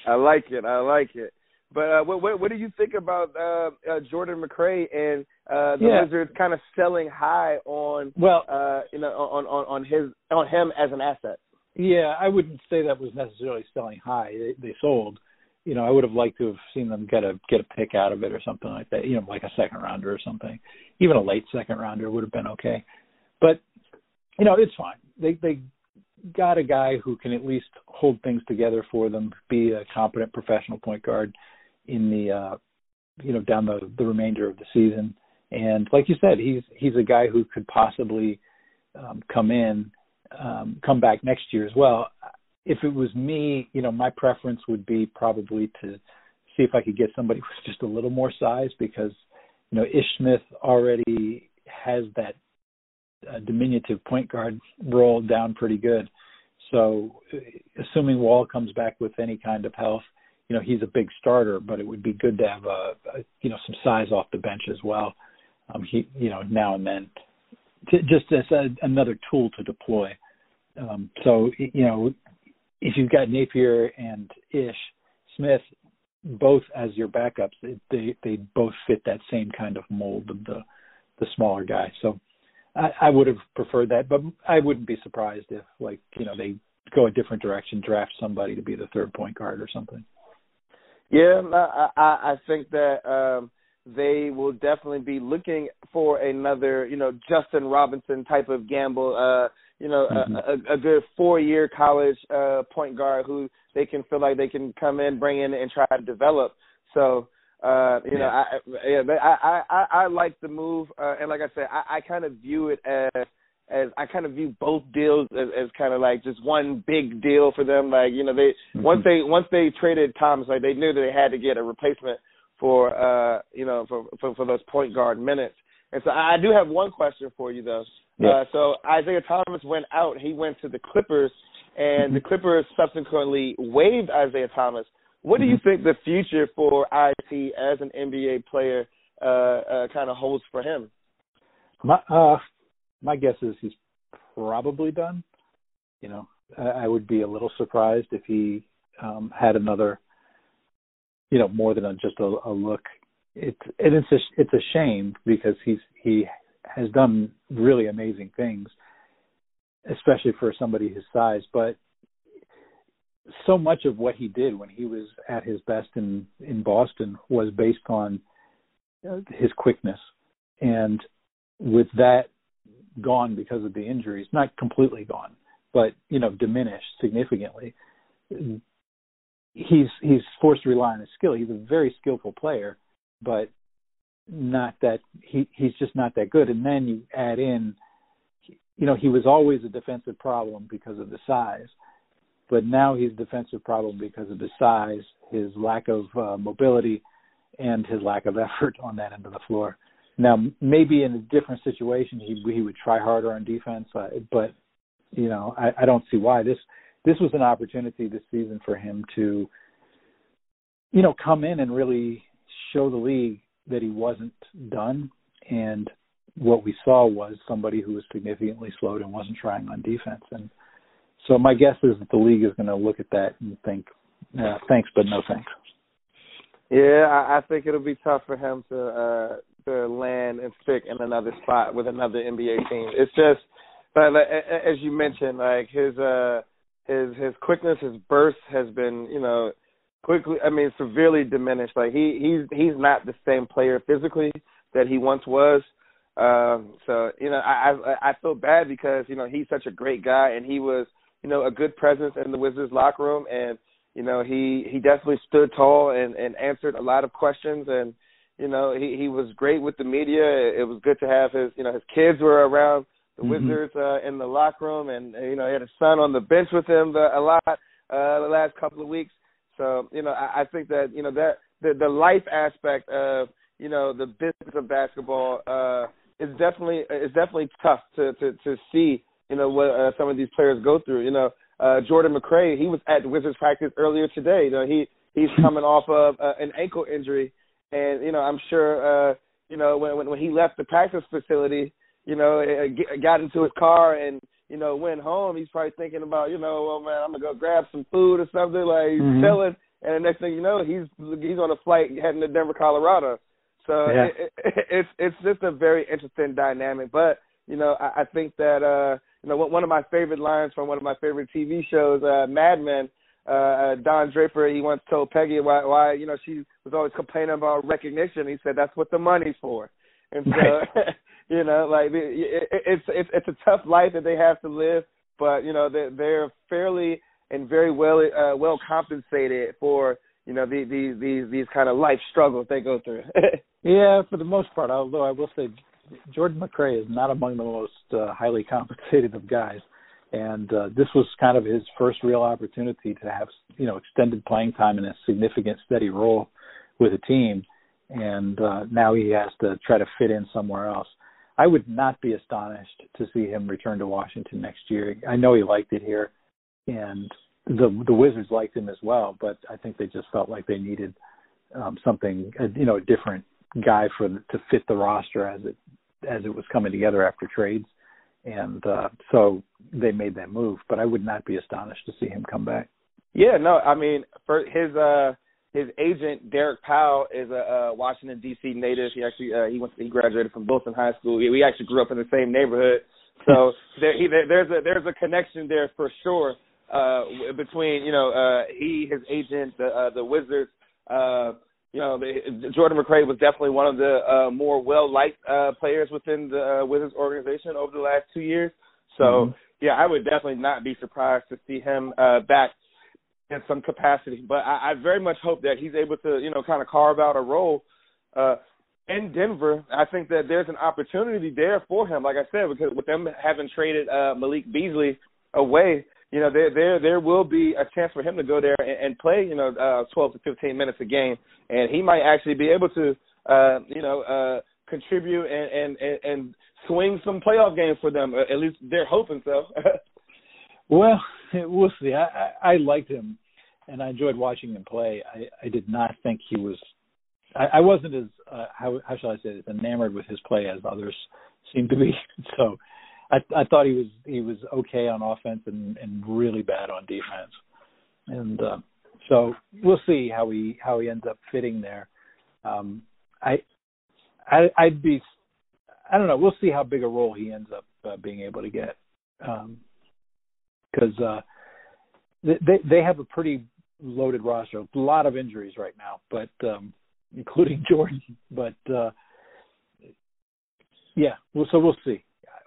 [0.06, 0.64] I like it.
[0.64, 1.32] I like it.
[1.74, 5.76] But uh, what, what, what do you think about uh, uh, Jordan McRae and uh,
[5.76, 6.04] the yeah.
[6.04, 10.46] Wizards kind of selling high on well, uh, you know, on, on on his on
[10.46, 11.38] him as an asset?
[11.74, 14.32] Yeah, I wouldn't say that was necessarily selling high.
[14.32, 15.18] They, they sold
[15.64, 17.94] you know, I would have liked to have seen them get a get a pick
[17.94, 19.06] out of it or something like that.
[19.06, 20.58] You know, like a second rounder or something.
[21.00, 22.84] Even a late second rounder would have been okay.
[23.40, 23.60] But
[24.38, 24.96] you know, it's fine.
[25.18, 25.60] They they
[26.36, 30.32] got a guy who can at least hold things together for them, be a competent
[30.32, 31.34] professional point guard
[31.86, 32.56] in the uh
[33.22, 35.14] you know down the the remainder of the season.
[35.50, 38.40] And like you said, he's he's a guy who could possibly
[38.98, 39.90] um, come in,
[40.38, 42.08] um, come back next year as well
[42.66, 45.94] if it was me, you know, my preference would be probably to
[46.56, 49.12] see if I could get somebody with just a little more size because,
[49.70, 52.34] you know, Ish Smith already has that
[53.30, 56.08] uh, diminutive point guard role down pretty good.
[56.70, 60.02] So, uh, assuming Wall comes back with any kind of health,
[60.48, 63.24] you know, he's a big starter, but it would be good to have a, a
[63.42, 65.14] you know some size off the bench as well.
[65.74, 67.10] Um, he, you know, now and then,
[67.88, 70.16] to, just as a, another tool to deploy.
[70.78, 72.12] Um, so, you know,
[72.80, 74.76] if you've got Napier and Ish
[75.36, 75.62] Smith
[76.24, 77.52] both as your backups,
[77.90, 80.62] they they both fit that same kind of mold of the
[81.20, 81.92] the smaller guy.
[82.02, 82.18] So
[82.74, 86.36] I, I would have preferred that, but I wouldn't be surprised if like you know
[86.36, 86.56] they
[86.94, 90.04] go a different direction, draft somebody to be the third point guard or something.
[91.10, 93.50] Yeah, I I, I think that um
[93.86, 99.14] they will definitely be looking for another, you know, Justin Robinson type of gamble.
[99.14, 100.36] Uh, you know, mm-hmm.
[100.70, 104.48] a, a good four year college uh point guard who they can feel like they
[104.48, 106.54] can come in, bring in and try to develop.
[106.94, 107.28] So
[107.62, 108.18] uh, you yeah.
[108.18, 108.44] know, I
[108.86, 112.24] yeah, I, I I like the move, uh, and like I said, I, I kind
[112.24, 113.26] of view it as
[113.70, 117.22] as I kind of view both deals as, as kind of like just one big
[117.22, 117.90] deal for them.
[117.90, 118.82] Like you know, they mm-hmm.
[118.82, 121.62] once they once they traded Thomas, like they knew that they had to get a
[121.62, 122.18] replacement
[122.58, 125.54] for uh you know for for, for those point guard minutes.
[125.92, 127.84] And so I do have one question for you though.
[128.18, 128.28] Yeah.
[128.28, 130.18] Uh, so Isaiah Thomas went out.
[130.18, 131.32] He went to the Clippers,
[131.76, 132.14] and mm-hmm.
[132.14, 134.86] the Clippers subsequently waived Isaiah Thomas.
[135.22, 135.68] What do you mm-hmm.
[135.68, 138.86] think the future for IT as an NBA player
[139.22, 140.90] uh, uh, kind of holds for him?
[141.82, 142.36] My uh,
[143.04, 143.72] my guess is he's
[144.34, 145.22] probably done.
[146.00, 148.64] You know, I, I would be a little surprised if he
[149.00, 150.00] um, had another
[151.34, 152.82] you know, more than a, just a, a look.
[153.34, 156.26] It's and it's a, it's a shame because he's he
[156.64, 158.68] has done really amazing things,
[159.90, 161.42] especially for somebody his size.
[161.52, 161.76] But
[163.46, 167.18] so much of what he did when he was at his best in in Boston
[167.28, 168.20] was based on
[169.08, 169.98] uh, his quickness,
[170.60, 171.00] and
[171.58, 172.26] with that
[173.00, 175.36] gone because of the injuries, not completely gone,
[175.72, 177.74] but you know diminished significantly.
[179.52, 181.34] He's he's forced to rely on his skill.
[181.34, 182.76] He's a very skillful player,
[183.22, 183.50] but
[184.28, 186.48] not that he he's just not that good.
[186.48, 187.74] And then you add in,
[188.76, 191.68] you know, he was always a defensive problem because of the size,
[192.48, 197.02] but now he's a defensive problem because of his size, his lack of uh, mobility,
[197.58, 199.76] and his lack of effort on that end of the floor.
[200.16, 204.54] Now, maybe in a different situation, he he would try harder on defense, uh, but
[205.10, 206.58] you know, I, I don't see why this
[207.04, 209.48] this was an opportunity this season for him to,
[210.92, 212.22] you know, come in and really
[212.72, 214.32] show the league that he wasn't
[214.70, 215.10] done.
[215.50, 215.90] And
[216.36, 220.22] what we saw was somebody who was significantly slowed and wasn't trying on defense.
[220.30, 220.48] And
[221.28, 223.86] so my guess is that the league is going to look at that and think,
[224.38, 225.50] uh, thanks, but no thanks.
[226.70, 230.84] Yeah, I, I think it'll be tough for him to uh to land and stick
[230.86, 232.90] in another spot with another NBA team.
[232.94, 233.40] It's just,
[233.94, 236.42] but like, as you mentioned, like his uh
[236.86, 239.52] his his quickness, his burst has been, you know,
[240.02, 240.36] quickly.
[240.44, 241.74] I mean, severely diminished.
[241.76, 244.32] Like he he's he's not the same player physically
[244.74, 245.62] that he once was.
[246.18, 249.70] Um, so you know, I, I I feel bad because you know he's such a
[249.70, 250.86] great guy and he was
[251.22, 253.56] you know a good presence in the Wizards locker room and
[253.94, 257.94] you know he he definitely stood tall and and answered a lot of questions and
[258.38, 260.22] you know he he was great with the media.
[260.22, 263.48] It was good to have his you know his kids were around the mm-hmm.
[263.48, 266.20] Wizards uh, in the locker room and you know he had a son on the
[266.20, 269.12] bench with him the, a lot uh, the last couple of weeks.
[269.56, 273.28] So you know, I, I think that you know that the the life aspect of
[273.58, 275.84] you know the business of basketball uh,
[276.18, 279.04] is definitely is definitely tough to to to see.
[279.30, 281.04] You know what uh, some of these players go through.
[281.04, 284.44] You know, uh, Jordan McRae, he was at the Wizards practice earlier today.
[284.44, 287.32] You know, he he's coming off of uh, an ankle injury,
[287.74, 289.14] and you know, I'm sure uh,
[289.48, 291.72] you know when when he left the practice facility,
[292.04, 296.02] you know, it, got into his car and you know, went home, he's probably thinking
[296.02, 298.60] about, you know, well, man, I'm gonna go grab some food or something.
[298.60, 299.22] Like he's mm-hmm.
[299.22, 300.86] chilling, and the next thing you know, he's
[301.20, 303.18] he's on a flight heading to Denver, Colorado.
[303.66, 304.06] So yeah.
[304.06, 306.92] it, it, it's it's just a very interesting dynamic.
[306.92, 310.52] But you know, I, I think that uh, you know, one of my favorite lines
[310.54, 312.88] from one of my favorite TV shows, uh, Mad Men.
[313.26, 317.34] Uh, Don Draper, he once told Peggy why, why, you know, she was always complaining
[317.34, 318.28] about recognition.
[318.28, 319.70] He said that's what the money's for.
[320.12, 320.82] And so,
[321.28, 324.84] you know, like it, it's it's it's a tough life that they have to live,
[325.18, 330.46] but you know they're they're fairly and very well uh, well compensated for you know
[330.46, 333.02] these these these these kind of life struggles they go through.
[333.62, 334.70] yeah, for the most part.
[334.70, 335.48] Although I will say,
[336.14, 339.60] Jordan McRae is not among the most uh, highly compensated of guys,
[340.14, 344.24] and uh, this was kind of his first real opportunity to have you know extended
[344.24, 346.28] playing time in a significant, steady role
[346.78, 347.44] with a team
[347.90, 350.88] and uh, now he has to try to fit in somewhere else.
[351.36, 354.96] I would not be astonished to see him return to Washington next year.
[355.08, 356.10] I know he liked it here,
[356.68, 357.10] and
[357.46, 359.16] the the Wizards liked him as well.
[359.20, 360.94] But I think they just felt like they needed
[361.54, 363.24] um, something, you know, a different
[363.64, 365.56] guy for to fit the roster as it
[366.08, 367.66] as it was coming together after trades,
[368.24, 370.58] and uh, so they made that move.
[370.68, 372.68] But I would not be astonished to see him come back.
[373.12, 375.12] Yeah, no, I mean, for his uh
[375.52, 378.54] his agent Derek Powell is a, a Washington D.C.
[378.54, 378.90] native.
[378.94, 381.16] He actually uh, he went he graduated from Wilson High School.
[381.16, 382.80] We, we actually grew up in the same neighborhood,
[383.26, 386.34] so there, he, there, there's a there's a connection there for sure
[386.72, 387.04] uh,
[387.36, 390.50] between you know uh, he his agent the uh, the Wizards.
[390.90, 391.32] Uh,
[391.74, 395.50] you know, the, Jordan McRae was definitely one of the uh, more well liked uh,
[395.58, 398.52] players within the uh, Wizards organization over the last two years.
[398.96, 399.32] So mm-hmm.
[399.60, 402.50] yeah, I would definitely not be surprised to see him uh, back
[403.28, 404.24] in some capacity.
[404.26, 407.00] But I, I very much hope that he's able to, you know, kind of carve
[407.00, 407.64] out a role
[408.16, 408.36] uh,
[408.86, 409.64] in Denver.
[409.72, 412.04] I think that there's an opportunity there for him.
[412.04, 414.96] Like I said, because with them having traded uh, Malik Beasley
[415.34, 418.54] away, you know, there there there will be a chance for him to go there
[418.60, 421.16] and, and play, you know, uh, 12 to 15 minutes a game,
[421.50, 422.94] and he might actually be able to,
[423.28, 426.34] uh, you know, uh, contribute and and and
[426.68, 428.14] swing some playoff games for them.
[428.14, 429.46] At least they're hoping so.
[430.70, 430.98] Well,
[431.34, 431.92] we'll see.
[431.92, 433.18] I, I, I liked him,
[433.68, 435.02] and I enjoyed watching him play.
[435.14, 436.56] I, I did not think he was.
[437.36, 440.46] I, I wasn't as uh, how how shall I say this enamored with his play
[440.46, 440.96] as others
[441.54, 441.92] seem to be.
[442.38, 442.56] So,
[443.10, 446.86] I I thought he was he was okay on offense and and really bad on
[446.86, 447.32] defense,
[448.08, 448.58] and uh,
[449.08, 451.88] so we'll see how he how he ends up fitting there.
[452.44, 452.82] Um,
[453.22, 453.42] I,
[454.26, 455.02] I I'd be
[455.90, 456.16] I don't know.
[456.16, 458.76] We'll see how big a role he ends up uh, being able to get
[459.18, 461.20] because um, uh,
[462.22, 463.44] they they have a pretty
[463.82, 466.72] loaded roster, a lot of injuries right now, but um,
[467.16, 468.02] including Jordan.
[468.30, 468.90] But uh,
[470.94, 472.02] yeah, well, so we'll see.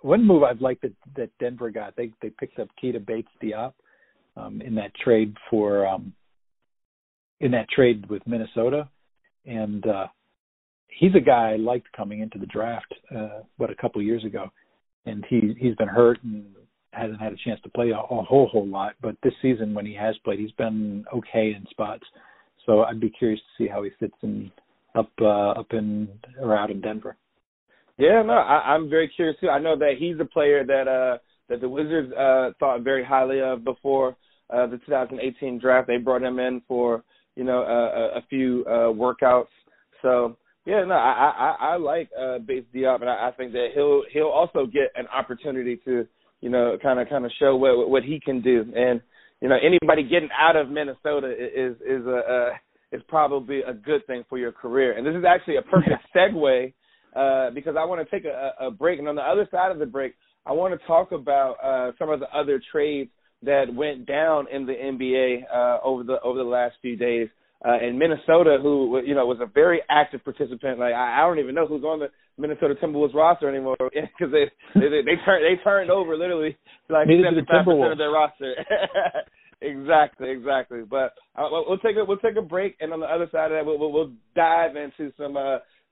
[0.07, 3.73] One move I've liked that that Denver got they they picked up Keita Bates Diop
[4.37, 6.13] um, in that trade for um,
[7.41, 8.87] in that trade with Minnesota,
[9.45, 10.07] and uh,
[10.87, 14.49] he's a guy I liked coming into the draft, uh, what a couple years ago,
[15.05, 16.45] and he he's been hurt and
[16.93, 18.93] hasn't had a chance to play a, a whole whole lot.
[19.01, 22.05] But this season, when he has played, he's been okay in spots.
[22.65, 24.53] So I'd be curious to see how he fits in
[24.95, 26.07] up uh, up in
[26.39, 27.17] or out in Denver.
[27.97, 29.49] Yeah, no, I, I'm very curious too.
[29.49, 31.17] I know that he's a player that uh
[31.49, 34.15] that the Wizards uh thought very highly of before
[34.53, 35.87] uh the 2018 draft.
[35.87, 37.03] They brought him in for
[37.35, 39.47] you know a, a few uh workouts.
[40.01, 43.69] So yeah, no, I I, I like uh Bates Diop, and I, I think that
[43.73, 46.05] he'll he'll also get an opportunity to
[46.41, 48.61] you know kind of kind of show what what he can do.
[48.75, 49.01] And
[49.41, 52.21] you know anybody getting out of Minnesota is is a,
[52.91, 54.95] a is probably a good thing for your career.
[54.97, 56.73] And this is actually a perfect segue
[57.15, 58.99] uh, because I want to take a, a break.
[58.99, 60.15] And on the other side of the break,
[60.45, 63.09] I want to talk about uh, some of the other trades
[63.43, 67.29] that went down in the NBA uh, over the over the last few days
[67.65, 70.79] uh, in Minnesota, who you know was a very active participant.
[70.79, 74.45] Like I, I don't even know who's on the Minnesota Timberwolves roster anymore because they,
[74.75, 76.57] they they they turned they turned over literally
[76.89, 78.55] like seventy five percent of their roster.
[79.61, 80.81] exactly, exactly.
[80.89, 83.57] But uh, we'll take a we'll take a break, and on the other side of
[83.57, 85.57] that, we'll we'll, we'll dive into some uh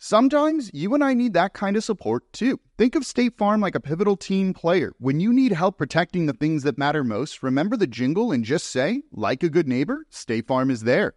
[0.00, 2.60] Sometimes you and I need that kind of support too.
[2.76, 4.92] Think of State Farm like a pivotal team player.
[4.98, 8.68] When you need help protecting the things that matter most, remember the jingle and just
[8.68, 11.14] say, like a good neighbor, State Farm is there.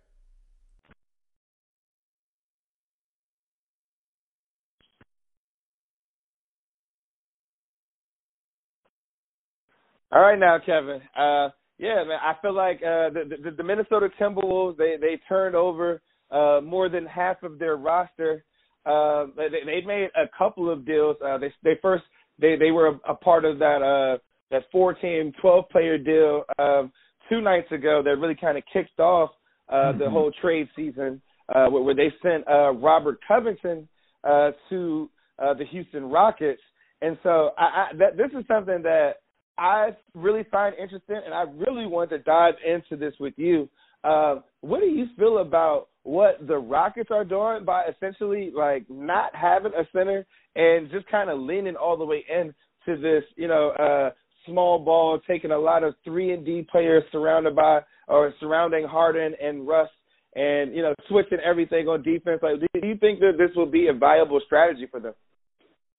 [10.11, 11.01] All right now, Kevin.
[11.15, 15.55] Uh, yeah, man, I feel like uh, the, the, the Minnesota Timberwolves they they turned
[15.55, 18.43] over uh, more than half of their roster
[18.85, 21.15] uh, they they made a couple of deals.
[21.23, 22.03] Uh, they they first
[22.39, 24.17] they they were a, a part of that uh
[24.49, 26.91] that four team twelve player deal um,
[27.29, 29.29] two nights ago that really kind of kicked off
[29.69, 29.99] uh mm-hmm.
[29.99, 31.21] the whole trade season
[31.53, 33.87] uh where, where they sent uh Robert Covington
[34.23, 36.61] uh to uh the Houston Rockets
[37.01, 39.17] and so I, I that this is something that
[39.57, 43.69] I really find interesting and I really want to dive into this with you.
[44.03, 49.35] Uh, what do you feel about what the Rockets are doing by essentially like not
[49.35, 52.53] having a center and just kind of leaning all the way in
[52.85, 54.09] to this, you know, uh
[54.47, 59.35] small ball, taking a lot of three and D players surrounded by or surrounding Harden
[59.39, 59.89] and Russ
[60.35, 62.39] and, you know, switching everything on defense.
[62.41, 65.13] Like do you think that this will be a viable strategy for them?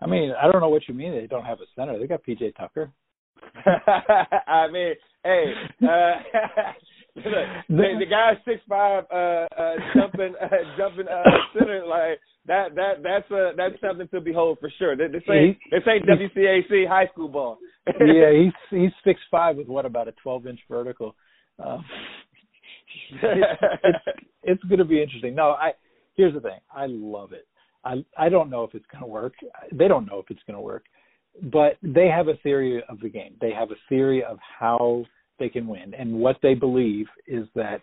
[0.01, 1.99] I mean, I don't know what you mean they don't have a center.
[1.99, 2.91] They got PJ Tucker.
[4.47, 6.73] I mean, hey, uh
[7.68, 10.48] the, the guy six five uh uh jumping uh,
[10.79, 11.22] jumping uh
[11.53, 14.96] center like that that that's uh that's something to behold for sure.
[14.96, 17.59] This ain't this ain't WCAC high school ball.
[17.87, 21.14] yeah, he's he's six five with what about a twelve inch vertical.
[21.62, 21.85] Um,
[23.22, 23.98] it's, it's
[24.42, 25.35] it's going to be interesting.
[25.35, 25.72] No, I
[26.14, 26.61] here's the thing.
[26.75, 27.46] I love it.
[27.85, 29.35] I I don't know if it's going to work.
[29.70, 30.85] They don't know if it's going to work,
[31.42, 33.37] but they have a theory of the game.
[33.40, 35.05] They have a theory of how
[35.43, 35.93] they can win.
[35.95, 37.83] And what they believe is that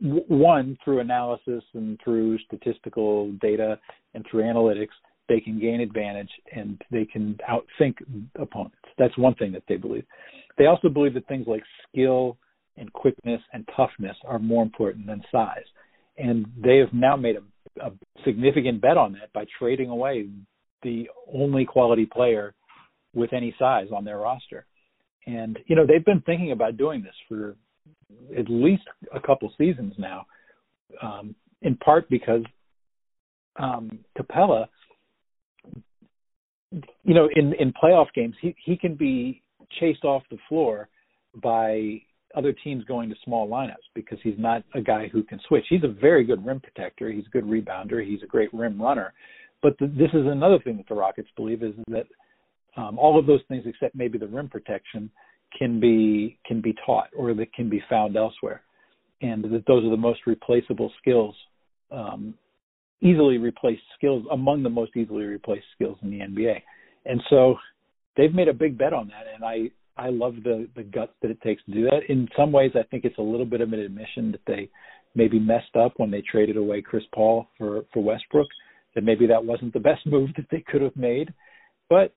[0.00, 3.78] one through analysis and through statistical data
[4.12, 4.92] and through analytics
[5.28, 7.94] they can gain advantage and they can outthink
[8.38, 10.04] opponents that's one thing that they believe
[10.58, 12.36] they also believe that things like skill
[12.76, 15.64] and quickness and toughness are more important than size
[16.18, 17.90] and they have now made a, a
[18.22, 20.28] significant bet on that by trading away
[20.82, 22.54] the only quality player
[23.14, 24.66] with any size on their roster.
[25.26, 27.56] And you know they've been thinking about doing this for
[28.36, 28.84] at least
[29.14, 30.26] a couple seasons now,
[31.02, 32.42] um, in part because
[33.58, 34.66] um, Capela,
[36.70, 39.42] you know, in in playoff games, he he can be
[39.80, 40.88] chased off the floor
[41.42, 42.00] by
[42.36, 45.64] other teams going to small lineups because he's not a guy who can switch.
[45.68, 47.10] He's a very good rim protector.
[47.10, 48.06] He's a good rebounder.
[48.06, 49.14] He's a great rim runner.
[49.62, 52.06] But the, this is another thing that the Rockets believe is that
[52.76, 55.10] um, all of those things, except maybe the rim protection,
[55.56, 58.62] can be can be taught or that can be found elsewhere,
[59.22, 61.34] and that those are the most replaceable skills,
[61.90, 62.34] um,
[63.00, 66.60] easily replaced skills among the most easily replaced skills in the NBA.
[67.06, 67.56] And so
[68.16, 71.30] they've made a big bet on that, and I I love the the guts that
[71.30, 72.00] it takes to do that.
[72.08, 74.68] In some ways, I think it's a little bit of an admission that they
[75.14, 78.48] maybe messed up when they traded away Chris Paul for for Westbrook.
[78.94, 81.32] That maybe that wasn't the best move that they could have made.
[81.88, 82.12] But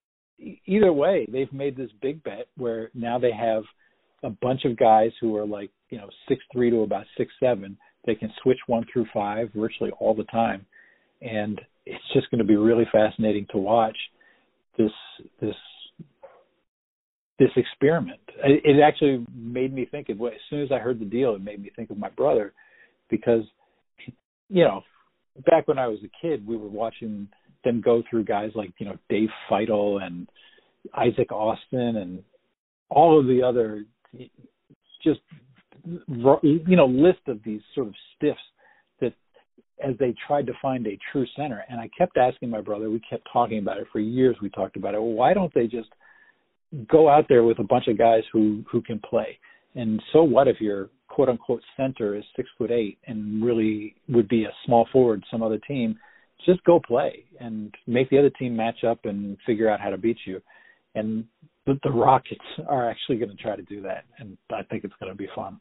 [0.66, 3.62] either way, they've made this big bet where now they have
[4.22, 7.76] a bunch of guys who are like you know six three to about six seven.
[8.06, 10.64] They can switch one through five virtually all the time,
[11.20, 13.96] and it's just going to be really fascinating to watch
[14.78, 14.92] this
[15.40, 15.54] this
[17.38, 18.20] this experiment.
[18.44, 21.62] It, actually made me think of as soon as I heard the deal, it made
[21.62, 22.52] me think of my brother
[23.08, 23.42] because
[24.48, 24.82] you know
[25.50, 27.28] back when I was a kid, we were watching
[27.64, 30.28] them go through guys like you know Dave Feitl and
[30.94, 32.22] Isaac Austin and
[32.88, 33.84] all of the other
[35.02, 35.20] just
[36.42, 38.40] you know list of these sort of stiffs
[39.00, 39.12] that
[39.82, 43.00] as they tried to find a true center and I kept asking my brother we
[43.08, 45.88] kept talking about it for years we talked about it well, why don't they just
[46.88, 49.38] go out there with a bunch of guys who who can play.
[49.74, 54.28] And so what if your quote unquote center is six foot eight and really would
[54.28, 55.98] be a small forward some other team?
[56.46, 59.98] Just go play and make the other team match up and figure out how to
[59.98, 60.40] beat you.
[60.94, 61.24] And
[61.66, 64.94] the, the Rockets are actually going to try to do that, and I think it's
[65.00, 65.60] going to be fun.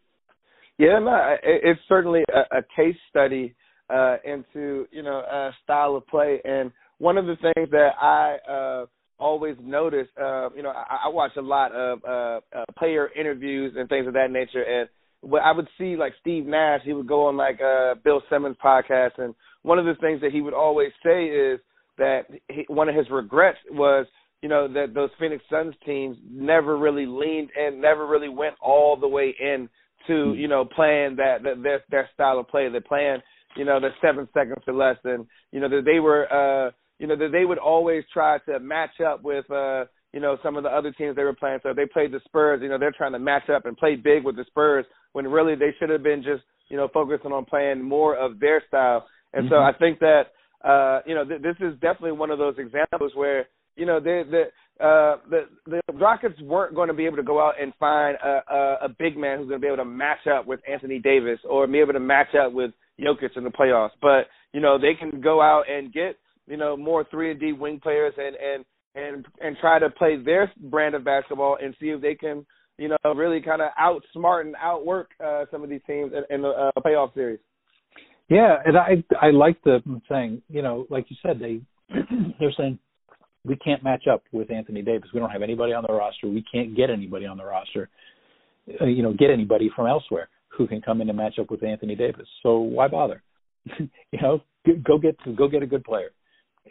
[0.77, 3.53] Yeah, no, it's certainly a, a case study
[3.89, 6.39] uh, into you know a style of play.
[6.45, 8.85] And one of the things that I uh,
[9.19, 13.73] always notice, uh, you know, I, I watch a lot of uh, uh, player interviews
[13.77, 14.89] and things of that nature, and
[15.21, 18.57] what I would see like Steve Nash, he would go on like uh, Bill Simmons
[18.63, 21.59] podcast, and one of the things that he would always say is
[21.97, 24.05] that he, one of his regrets was,
[24.41, 28.95] you know, that those Phoenix Suns teams never really leaned and never really went all
[28.95, 29.67] the way in
[30.07, 32.69] to, you know, playing that, that their their style of play.
[32.69, 33.19] They're playing,
[33.57, 36.31] you know, the seven seconds or less, and you know that they were.
[36.31, 40.37] uh you know, that they would always try to match up with uh, you know,
[40.43, 41.59] some of the other teams they were playing.
[41.63, 43.95] So if they played the Spurs, you know, they're trying to match up and play
[43.95, 47.45] big with the Spurs when really they should have been just, you know, focusing on
[47.45, 49.07] playing more of their style.
[49.33, 49.53] And mm-hmm.
[49.53, 50.23] so I think that
[50.63, 54.23] uh, you know, th- this is definitely one of those examples where, you know, they
[54.29, 54.43] the
[54.83, 58.53] uh the the Rockets weren't going to be able to go out and find a,
[58.53, 61.39] a a big man who's going to be able to match up with Anthony Davis
[61.49, 63.91] or be able to match up with Jokic in the playoffs.
[64.01, 66.17] But, you know, they can go out and get
[66.49, 70.17] you know, more three and D wing players and and and and try to play
[70.21, 72.45] their brand of basketball and see if they can,
[72.79, 76.41] you know, really kind of outsmart and outwork uh, some of these teams in, in
[76.41, 77.39] the uh, playoff series.
[78.29, 81.61] Yeah, and I I like the saying, you know, like you said, they
[82.39, 82.79] they're saying
[83.43, 85.09] we can't match up with Anthony Davis.
[85.13, 86.27] We don't have anybody on the roster.
[86.27, 87.89] We can't get anybody on the roster.
[88.79, 91.63] Uh, you know, get anybody from elsewhere who can come in and match up with
[91.63, 92.27] Anthony Davis.
[92.43, 93.23] So why bother?
[93.79, 94.41] you know,
[94.85, 96.11] go get go get a good player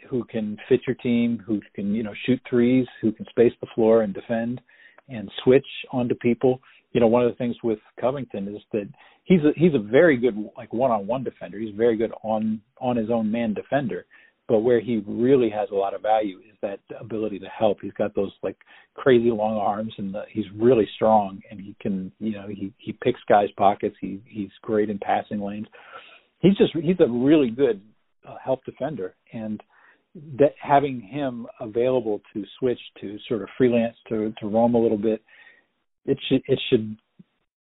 [0.09, 3.67] who can fit your team, who can you know shoot threes, who can space the
[3.75, 4.61] floor and defend,
[5.09, 6.61] and switch onto people.
[6.91, 8.87] You know, one of the things with Covington is that
[9.23, 11.59] he's a, he's a very good like one-on-one defender.
[11.59, 14.05] He's very good on on his own man defender.
[14.47, 17.77] But where he really has a lot of value is that ability to help.
[17.83, 18.57] He's got those like
[18.95, 21.39] crazy long arms, and the, he's really strong.
[21.51, 23.95] And he can, you know, he he picks guys' pockets.
[24.01, 25.67] He he's great in passing lanes.
[26.39, 27.79] He's just he's a really good
[28.27, 29.15] uh, help defender.
[29.33, 29.61] And
[30.37, 34.97] that having him available to switch to sort of freelance to to roam a little
[34.97, 35.21] bit,
[36.05, 36.97] it should it should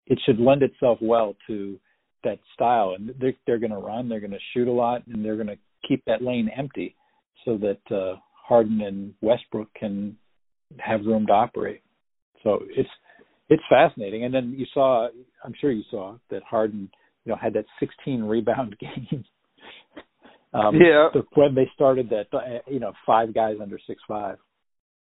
[0.08, 1.80] it should lend itself well to
[2.24, 2.96] that style.
[2.98, 5.48] And they're they're going to run, they're going to shoot a lot, and they're going
[5.48, 6.96] to keep that lane empty
[7.46, 10.18] so that uh, Harden and Westbrook can
[10.78, 11.82] have room to operate.
[12.44, 12.90] So it's
[13.50, 14.26] it's fascinating.
[14.26, 15.08] And then you saw,
[15.44, 16.90] I'm sure you saw that Harden,
[17.26, 19.26] you know, had that 16 rebound game
[20.54, 21.10] um, yeah.
[21.36, 24.38] When they started that, uh, you know, five guys under six five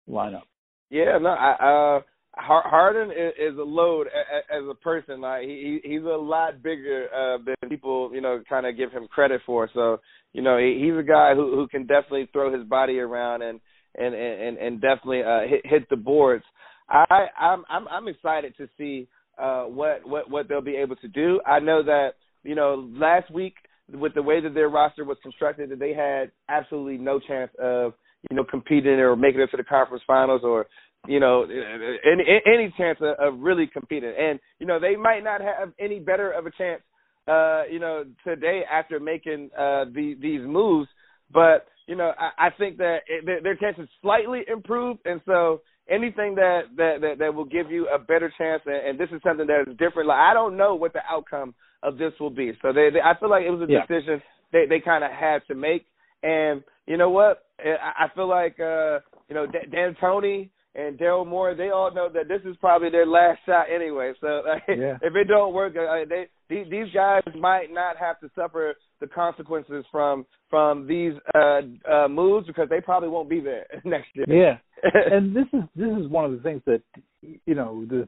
[0.09, 0.43] lineup.
[0.89, 2.01] Yeah, no, I uh,
[2.33, 5.21] Harden is, a load as a person.
[5.21, 9.07] Like he he's a lot bigger uh, than people you know kind of give him
[9.07, 9.69] credit for.
[9.73, 9.99] So
[10.33, 13.59] you know he's a guy who who can definitely throw his body around and
[13.95, 16.43] and and and definitely uh, hit hit the boards.
[16.89, 21.07] I I'm I'm I'm excited to see uh, what what what they'll be able to
[21.07, 21.39] do.
[21.45, 22.11] I know that
[22.43, 23.55] you know last week
[23.93, 27.93] with the way that their roster was constructed, that they had absolutely no chance of
[28.29, 30.67] you know competing or making it to the conference finals or
[31.07, 34.13] you know any any chance of, of really competing.
[34.17, 36.81] And you know they might not have any better of a chance
[37.27, 40.89] uh, you know today after making uh, the, these moves,
[41.31, 46.35] but you know I, I think that it, their, chances slightly improved, and so anything
[46.35, 49.47] that, that that that will give you a better chance, and, and this is something
[49.47, 50.09] that is different.
[50.09, 53.17] Like I don't know what the outcome of this will be, so they, they I
[53.19, 53.85] feel like it was a yeah.
[53.85, 54.21] decision
[54.51, 55.85] they they kind of had to make,
[56.23, 61.55] and you know what, I, I feel like uh, you know D'Antoni and Daryl Morey,
[61.55, 64.13] they all know that this is probably their last shot anyway.
[64.21, 64.97] So like, yeah.
[65.01, 69.07] if it don't work, uh, they these these guys might not have to suffer the
[69.07, 74.25] consequences from from these uh, uh moves because they probably won't be there next year.
[74.27, 76.81] Yeah, and this is this is one of the things that
[77.21, 78.07] you know the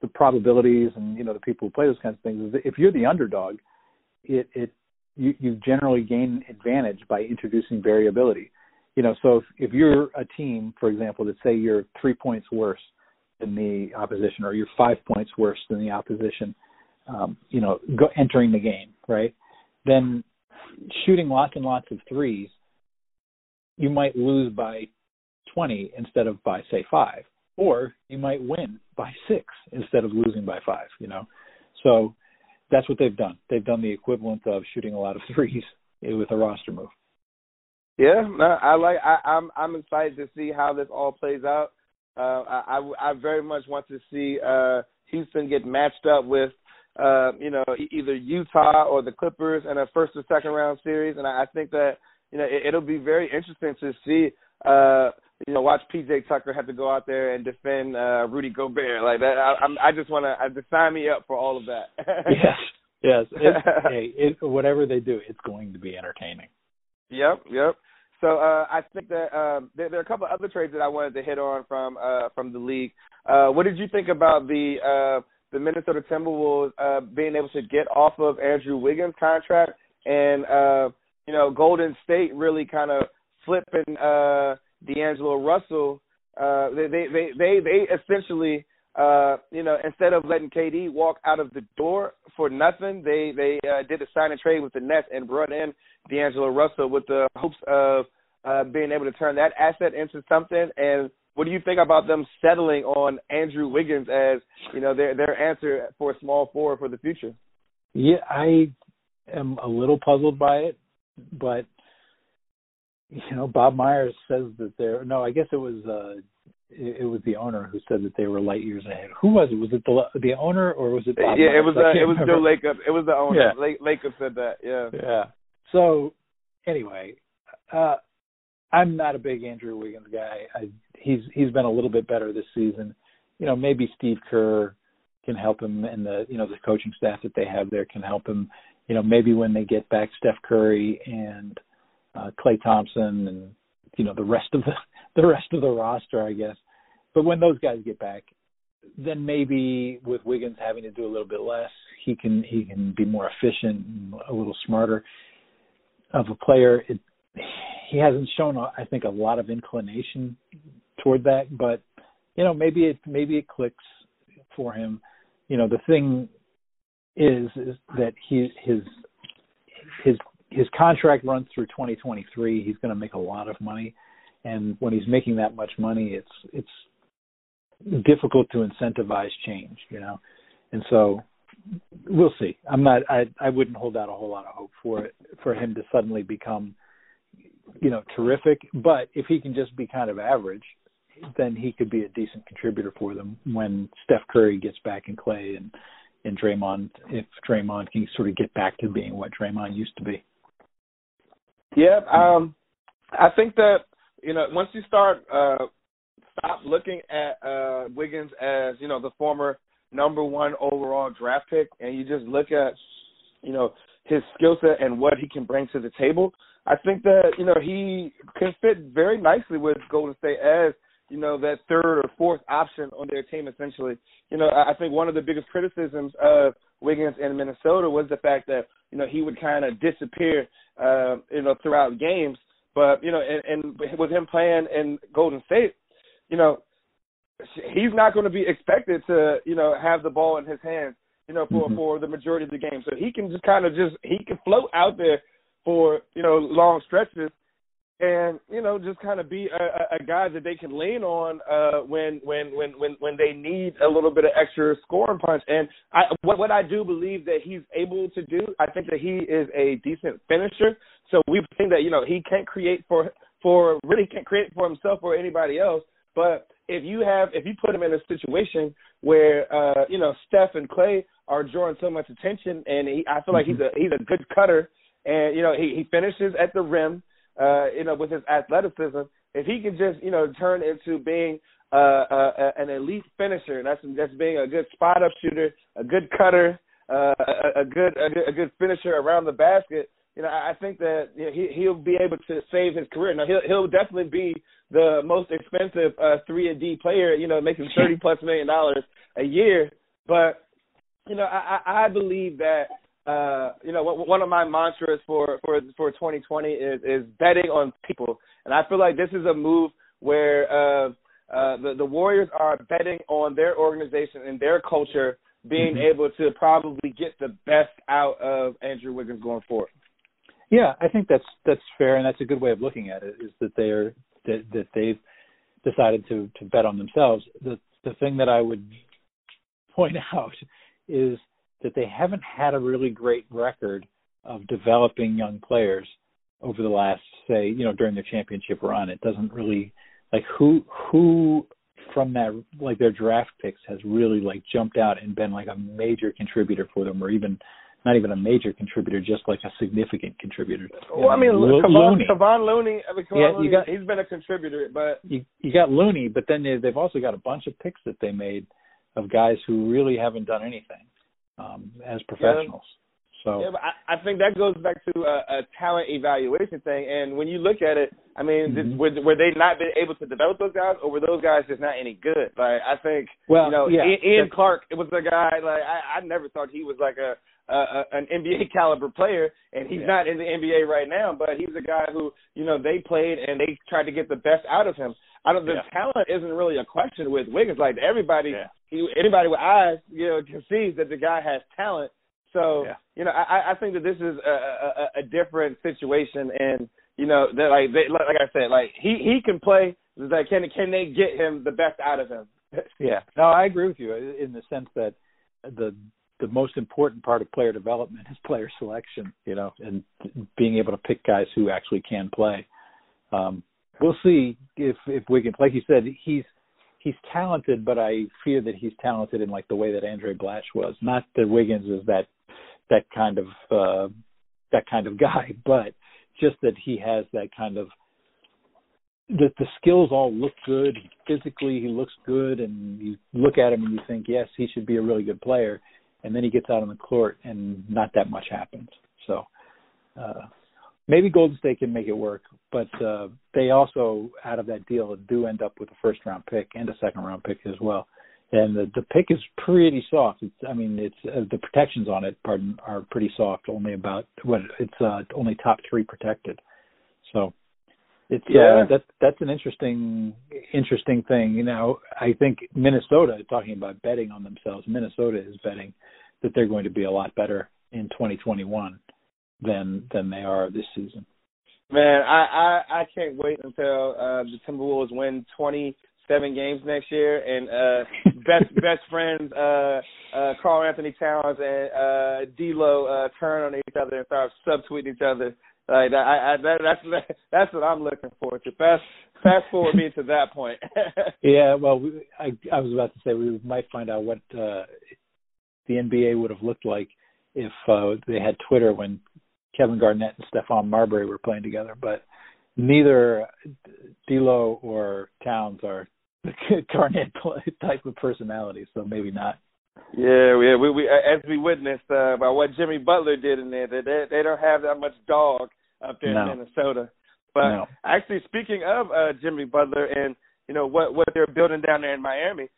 [0.00, 2.66] the probabilities and you know the people who play those kinds of things is that
[2.66, 3.56] if you're the underdog,
[4.24, 4.72] it it
[5.16, 8.50] you you generally gain advantage by introducing variability.
[8.94, 12.46] You know, so if, if you're a team, for example, that say you're three points
[12.50, 12.80] worse
[13.40, 16.54] than the opposition, or you're five points worse than the opposition,
[17.06, 19.34] um, you know, go, entering the game, right?
[19.84, 20.24] Then
[21.04, 22.48] shooting lots and lots of threes,
[23.76, 24.88] you might lose by
[25.54, 27.24] 20 instead of by say five,
[27.56, 30.88] or you might win by six instead of losing by five.
[30.98, 31.26] You know,
[31.82, 32.14] so
[32.70, 33.38] that's what they've done.
[33.48, 35.64] They've done the equivalent of shooting a lot of threes
[36.02, 36.88] with a roster move.
[37.98, 38.22] Yeah,
[38.62, 38.98] I like.
[39.02, 41.72] I, I'm I'm excited to see how this all plays out.
[42.16, 46.52] Uh, I I very much want to see uh, Houston get matched up with
[46.98, 51.16] uh, you know, either Utah or the Clippers in a first or second round series.
[51.18, 51.98] And I, I think that,
[52.32, 54.34] you know, it, it'll be very interesting to see,
[54.64, 55.10] uh,
[55.46, 59.02] you know, watch PJ Tucker have to go out there and defend uh, Rudy Gobert
[59.02, 59.36] like that.
[59.38, 61.90] I, I'm, I just want to sign me up for all of that.
[62.30, 62.56] yes,
[63.02, 63.26] yes.
[63.32, 66.48] It, hey, it, whatever they do, it's going to be entertaining.
[67.10, 67.76] Yep, yep.
[68.20, 70.80] So uh, I think that um, there, there are a couple of other trades that
[70.80, 72.92] I wanted to hit on from uh, from the league.
[73.26, 75.20] Uh, what did you think about the uh,
[75.52, 79.72] the Minnesota Timberwolves uh, being able to get off of Andrew Wiggins' contract
[80.06, 80.88] and uh,
[81.26, 83.02] you know Golden State really kind of
[83.44, 86.02] flipping uh, D'Angelo Russell.
[86.40, 91.16] Uh, they, they they they they essentially uh, you know instead of letting KD walk
[91.24, 94.72] out of the door for nothing, they they uh, did a sign and trade with
[94.72, 95.72] the Nets and brought in
[96.10, 98.06] D'Angelo Russell with the hopes of
[98.44, 102.06] uh, being able to turn that asset into something and what do you think about
[102.06, 104.40] them settling on Andrew Wiggins as
[104.72, 107.34] you know their their answer for a small forward for the future?
[107.92, 108.72] Yeah, I
[109.32, 110.78] am a little puzzled by it,
[111.32, 111.66] but
[113.10, 115.22] you know, Bob Myers says that they're no.
[115.22, 116.20] I guess it was uh
[116.70, 119.10] it, it was the owner who said that they were light years ahead.
[119.20, 119.56] Who was it?
[119.56, 121.16] Was it the the owner or was it?
[121.16, 121.58] Bob yeah, Myers?
[121.58, 121.76] it was.
[121.76, 122.76] Uh, it was Joe Lacob.
[122.86, 123.52] It was the owner.
[123.56, 123.76] Yeah.
[123.80, 124.56] Lacob said that.
[124.62, 124.90] Yeah.
[124.92, 125.24] Yeah.
[125.72, 126.14] So
[126.66, 127.14] anyway,
[127.72, 127.96] uh
[128.72, 130.46] I'm not a big Andrew Wiggins guy.
[130.54, 132.94] I, he's he's been a little bit better this season.
[133.38, 134.74] You know, maybe Steve Kerr
[135.24, 138.02] can help him, and the you know the coaching staff that they have there can
[138.02, 138.50] help him.
[138.88, 141.58] You know, maybe when they get back Steph Curry and
[142.16, 143.50] uh, Klay Thompson and
[143.96, 144.72] you know the rest of the
[145.20, 146.56] the rest of the roster, I guess.
[147.14, 148.24] But when those guys get back,
[148.98, 151.70] then maybe with Wiggins having to do a little bit less,
[152.04, 155.04] he can he can be more efficient and a little smarter
[156.12, 156.82] of a player.
[156.88, 157.00] It
[157.90, 160.36] he hasn't shown, I think, a lot of inclination
[161.02, 161.44] toward that.
[161.50, 161.82] But
[162.36, 163.84] you know, maybe it maybe it clicks
[164.54, 165.00] for him.
[165.48, 166.28] You know, the thing
[167.16, 168.80] is is that he his
[170.04, 170.16] his
[170.50, 172.64] his contract runs through 2023.
[172.64, 173.94] He's going to make a lot of money,
[174.44, 179.78] and when he's making that much money, it's it's difficult to incentivize change.
[179.90, 180.20] You know,
[180.72, 181.22] and so
[182.06, 182.56] we'll see.
[182.70, 183.02] I'm not.
[183.08, 185.82] I I wouldn't hold out a whole lot of hope for it for him to
[185.92, 186.74] suddenly become
[187.80, 188.58] you know, terrific.
[188.74, 190.62] But if he can just be kind of average,
[191.36, 195.16] then he could be a decent contributor for them when Steph Curry gets back in
[195.16, 195.70] Klay and
[196.24, 200.02] and Draymond, if Draymond can sort of get back to being what Draymond used to
[200.02, 200.24] be.
[201.76, 202.54] Yeah, um,
[203.12, 203.80] I think that
[204.22, 205.66] you know once you start uh,
[206.38, 209.58] stop looking at uh, Wiggins as you know the former
[209.92, 212.72] number one overall draft pick, and you just look at
[213.42, 213.74] you know
[214.04, 216.32] his skill set and what he can bring to the table.
[216.66, 220.72] I think that you know he can fit very nicely with Golden State as
[221.08, 223.96] you know, that third or fourth option on their team essentially.
[224.30, 228.16] You know, I think one of the biggest criticisms of Wiggins in Minnesota was the
[228.16, 230.48] fact that, you know, he would kind of disappear,
[230.82, 232.38] uh, you know, throughout games.
[232.74, 235.74] But, you know, and, and with him playing in Golden State,
[236.28, 236.58] you know,
[237.72, 240.94] he's not going to be expected to, you know, have the ball in his hands,
[241.28, 241.76] you know, for mm-hmm.
[241.76, 242.82] for the majority of the game.
[242.84, 245.22] So he can just kind of just he can float out there
[245.64, 247.30] for you know long stretches
[247.98, 251.40] and you know just kind of be a, a guy that they can lean on
[251.50, 255.42] uh when when when when when they need a little bit of extra scoring punch.
[255.48, 259.00] And i what what i do believe that he's able to do i think that
[259.00, 260.78] he is a decent finisher.
[261.10, 263.10] So we think that you know he can't create for
[263.42, 265.82] for really can't create for himself or anybody else.
[266.14, 270.12] But if you have if you put him in a situation where uh you know
[270.26, 273.70] steph and Klay are drawing so much attention and he i feel like he's a
[273.76, 274.70] he's a good cutter
[275.04, 277.02] and you know he he finishes at the rim
[277.40, 279.02] uh, you know, with his athleticism,
[279.34, 281.38] if he can just, you know, turn into being
[281.72, 285.84] uh, uh, an elite finisher, and that's that's being a good spot up shooter, a
[285.84, 286.58] good cutter,
[286.88, 289.90] uh, a, a good a good a good finisher around the basket.
[290.14, 293.14] You know, I think that you know, he he'll be able to save his career.
[293.14, 294.34] Now he'll he'll definitely be
[294.70, 297.14] the most expensive uh, three and D player.
[297.14, 298.84] You know, making thirty plus million dollars
[299.18, 299.70] a year.
[300.06, 300.46] But
[301.08, 302.68] you know, I I believe that
[303.06, 307.72] uh, you know, one of my mantras for for for 2020 is is betting on
[307.86, 310.88] people, and I feel like this is a move where uh,
[311.32, 315.94] uh, the the Warriors are betting on their organization and their culture being mm-hmm.
[315.94, 319.70] able to probably get the best out of Andrew Wiggins going forward.
[320.50, 323.16] Yeah, I think that's that's fair, and that's a good way of looking at it.
[323.20, 323.94] Is that they're
[324.24, 324.98] that that they've
[325.64, 327.24] decided to to bet on themselves.
[327.42, 328.68] The the thing that I would
[329.74, 330.34] point out
[330.88, 331.18] is
[331.66, 333.84] that they haven't had a really great record
[334.22, 335.86] of developing young players
[336.40, 338.88] over the last say you know during their championship run.
[338.88, 339.72] It doesn't really
[340.12, 341.44] like who who
[341.92, 345.58] from that like their draft picks has really like jumped out and been like a
[345.58, 347.36] major contributor for them or even
[347.84, 350.68] not even a major contributor just like a significant contributor.
[350.94, 352.04] Well i mean Lo- Kevon, Looney.
[352.06, 355.70] Looney I mean, Kevon yeah, Looney, got, he's been a contributor but you you got
[355.70, 358.46] Looney but then they, they've also got a bunch of picks that they made
[358.94, 360.86] of guys who really haven't done anything
[361.38, 362.62] um, as professionals.
[362.64, 362.82] Yeah.
[363.26, 366.86] So yeah, but I, I think that goes back to a, a talent evaluation thing.
[366.88, 368.78] And when you look at it, I mean, mm-hmm.
[368.78, 371.60] were, were they not been able to develop those guys, or were those guys just
[371.60, 372.30] not any good?
[372.38, 375.98] Like I think, well, you know, yeah, Ian, Clark it was a guy like I,
[375.98, 377.18] I never thought he was like a,
[377.52, 379.86] a an NBA caliber player, and he's yeah.
[379.86, 381.12] not in the NBA right now.
[381.18, 384.16] But he's a guy who you know they played and they tried to get the
[384.16, 384.94] best out of him.
[385.24, 385.44] I don't.
[385.44, 385.70] The yeah.
[385.72, 387.58] talent isn't really a question with Wiggins.
[387.58, 388.54] Like everybody, yeah.
[388.72, 391.90] Anybody with eyes, you know, can see that the guy has talent.
[392.32, 392.74] So yeah.
[392.94, 397.06] you know, I, I think that this is a, a, a different situation, and you
[397.06, 399.76] know that like they, like I said, like he he can play.
[399.96, 402.26] Like can can they get him the best out of him?
[402.78, 403.00] yeah.
[403.16, 404.94] No, I agree with you in the sense that
[405.42, 405.74] the
[406.20, 409.12] the most important part of player development is player selection.
[409.24, 409.82] You know, and
[410.36, 412.46] being able to pick guys who actually can play.
[413.12, 413.42] Um,
[413.80, 416.24] we'll see if if Wiggins, like you said, he's
[416.86, 420.54] he's talented, but I fear that he's talented in like the way that Andray Blatche
[420.54, 420.76] was.
[420.80, 422.06] Not that Wiggins is that
[422.70, 423.92] that kind of uh,
[424.52, 425.74] that kind of guy, but
[426.20, 427.66] just that he has that kind of
[429.08, 430.78] the the skills all look good
[431.08, 431.60] physically.
[431.60, 434.76] He looks good, and you look at him and you think, yes, he should be
[434.76, 435.60] a really good player.
[436.04, 438.68] And then he gets out on the court, and not that much happens.
[439.08, 439.24] So
[440.00, 440.26] uh,
[440.88, 442.22] maybe Golden State can make it work,
[442.52, 446.24] but uh, they also out of that deal do end up with a first round
[446.26, 447.86] pick and a second round pick as well.
[448.32, 450.22] And the the pick is pretty soft.
[450.22, 453.48] It's I mean it's uh, the protections on it pardon are pretty soft.
[453.48, 456.40] Only about what it's uh, only top three protected.
[457.12, 457.32] So
[458.10, 458.62] it's uh, yeah.
[458.62, 460.12] uh, that that's an interesting
[460.52, 461.34] interesting thing.
[461.34, 464.66] You know, I think Minnesota talking about betting on themselves.
[464.66, 465.72] Minnesota is betting
[466.22, 468.78] that they're going to be a lot better in 2021
[469.40, 471.04] than than they are this season.
[471.70, 475.76] Man, I I, I can't wait until uh, the Timberwolves win twenty
[476.08, 477.88] seven games next year and uh
[478.26, 479.80] best best friends uh
[480.14, 485.02] uh Karl-Anthony Towns and uh D'Lo uh turn on each other and start subtweeting each
[485.02, 485.34] other.
[485.68, 488.52] Like that, I, I that, that's that's what I'm looking forward to.
[488.52, 488.82] Fast
[489.22, 490.60] fast forward me to that point.
[491.22, 494.62] yeah, well, we, I I was about to say we might find out what uh
[495.66, 496.88] the NBA would have looked like
[497.34, 499.00] if uh they had Twitter when
[499.56, 502.04] Kevin Garnett and Stephon Marbury were playing together, but
[502.56, 503.26] neither
[504.08, 505.88] D'Lo or Towns are
[506.24, 506.32] the
[506.72, 507.12] Garnett
[507.60, 509.38] type of personality, so maybe not.
[509.96, 513.66] Yeah, yeah, we, we as we witnessed uh, by what Jimmy Butler did in there,
[513.66, 515.48] they they, they don't have that much dog
[515.86, 516.32] up there no.
[516.32, 516.90] in Minnesota.
[517.34, 517.66] But no.
[517.84, 520.16] actually, speaking of uh, Jimmy Butler and
[520.48, 522.48] you know what what they're building down there in Miami.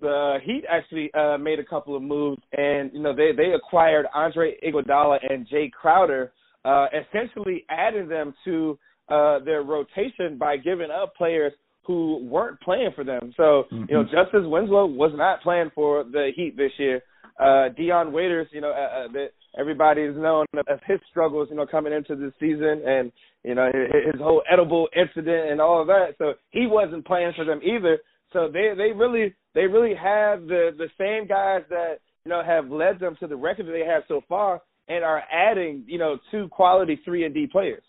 [0.00, 4.06] The Heat actually uh, made a couple of moves, and you know they they acquired
[4.14, 6.32] Andre Iguodala and Jay Crowder,
[6.64, 8.78] uh, essentially adding them to
[9.08, 11.52] uh, their rotation by giving up players
[11.86, 13.32] who weren't playing for them.
[13.36, 13.84] So mm-hmm.
[13.88, 17.02] you know Justice Winslow was not playing for the Heat this year.
[17.38, 21.66] Uh, Dion Waiters, you know, uh, uh, that everybody's known of his struggles, you know,
[21.66, 26.14] coming into the season, and you know his whole edible incident and all of that.
[26.18, 27.98] So he wasn't playing for them either.
[28.34, 32.68] So they they really they really have the the same guys that you know have
[32.70, 36.18] led them to the record that they have so far, and are adding you know
[36.30, 37.84] two quality three and D players.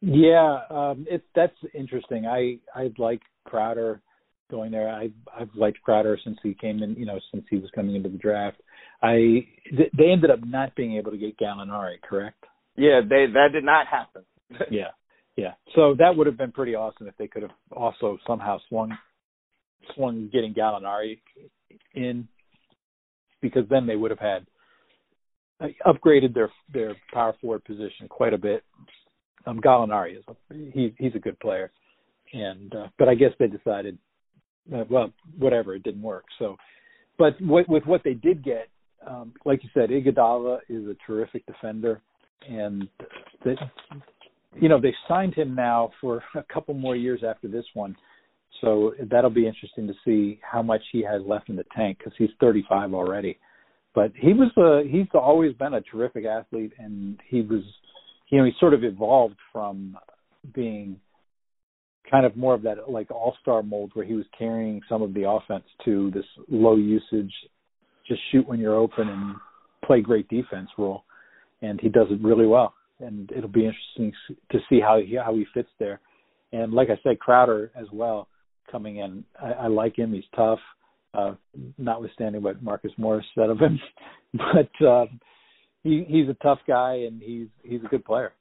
[0.00, 2.24] Yeah, um, it's that's interesting.
[2.24, 4.00] I I like Crowder
[4.48, 4.88] going there.
[4.88, 6.94] I I've liked Crowder since he came in.
[6.94, 8.62] You know, since he was coming into the draft.
[9.02, 12.44] I they ended up not being able to get Gallinari, correct?
[12.76, 14.22] Yeah, they that did not happen.
[14.70, 14.92] yeah,
[15.34, 15.54] yeah.
[15.74, 18.96] So that would have been pretty awesome if they could have also somehow swung
[19.94, 21.20] swung getting Gallinari
[21.94, 22.28] in,
[23.40, 24.46] because then they would have had
[25.60, 28.62] uh, upgraded their their power forward position quite a bit.
[29.46, 31.70] Um, Gallinari is a, he he's a good player,
[32.32, 33.98] and uh, but I guess they decided,
[34.74, 36.24] uh, well, whatever, it didn't work.
[36.38, 36.56] So,
[37.18, 38.68] but what, with what they did get,
[39.06, 42.00] um, like you said, Iguodala is a terrific defender,
[42.48, 42.88] and
[43.44, 43.56] that
[44.60, 47.96] you know they signed him now for a couple more years after this one
[48.60, 52.12] so that'll be interesting to see how much he has left in the tank because
[52.16, 53.38] he's 35 already.
[53.94, 57.62] But he was a he's always been a terrific athlete, and he was,
[58.30, 59.96] you know, he sort of evolved from
[60.54, 60.96] being
[62.10, 65.28] kind of more of that like all-star mold where he was carrying some of the
[65.28, 67.32] offense to this low usage,
[68.06, 69.36] just shoot when you're open and
[69.84, 71.04] play great defense role,
[71.60, 72.74] and he does it really well.
[73.00, 74.12] And it'll be interesting
[74.52, 76.00] to see how he how he fits there.
[76.52, 78.28] And like I said, Crowder as well
[78.70, 79.24] coming in.
[79.40, 80.12] I, I like him.
[80.12, 80.58] He's tough,
[81.14, 81.34] uh,
[81.78, 83.78] notwithstanding what Marcus Morris said of him.
[84.34, 85.06] but uh,
[85.82, 88.32] he he's a tough guy and he's he's a good player.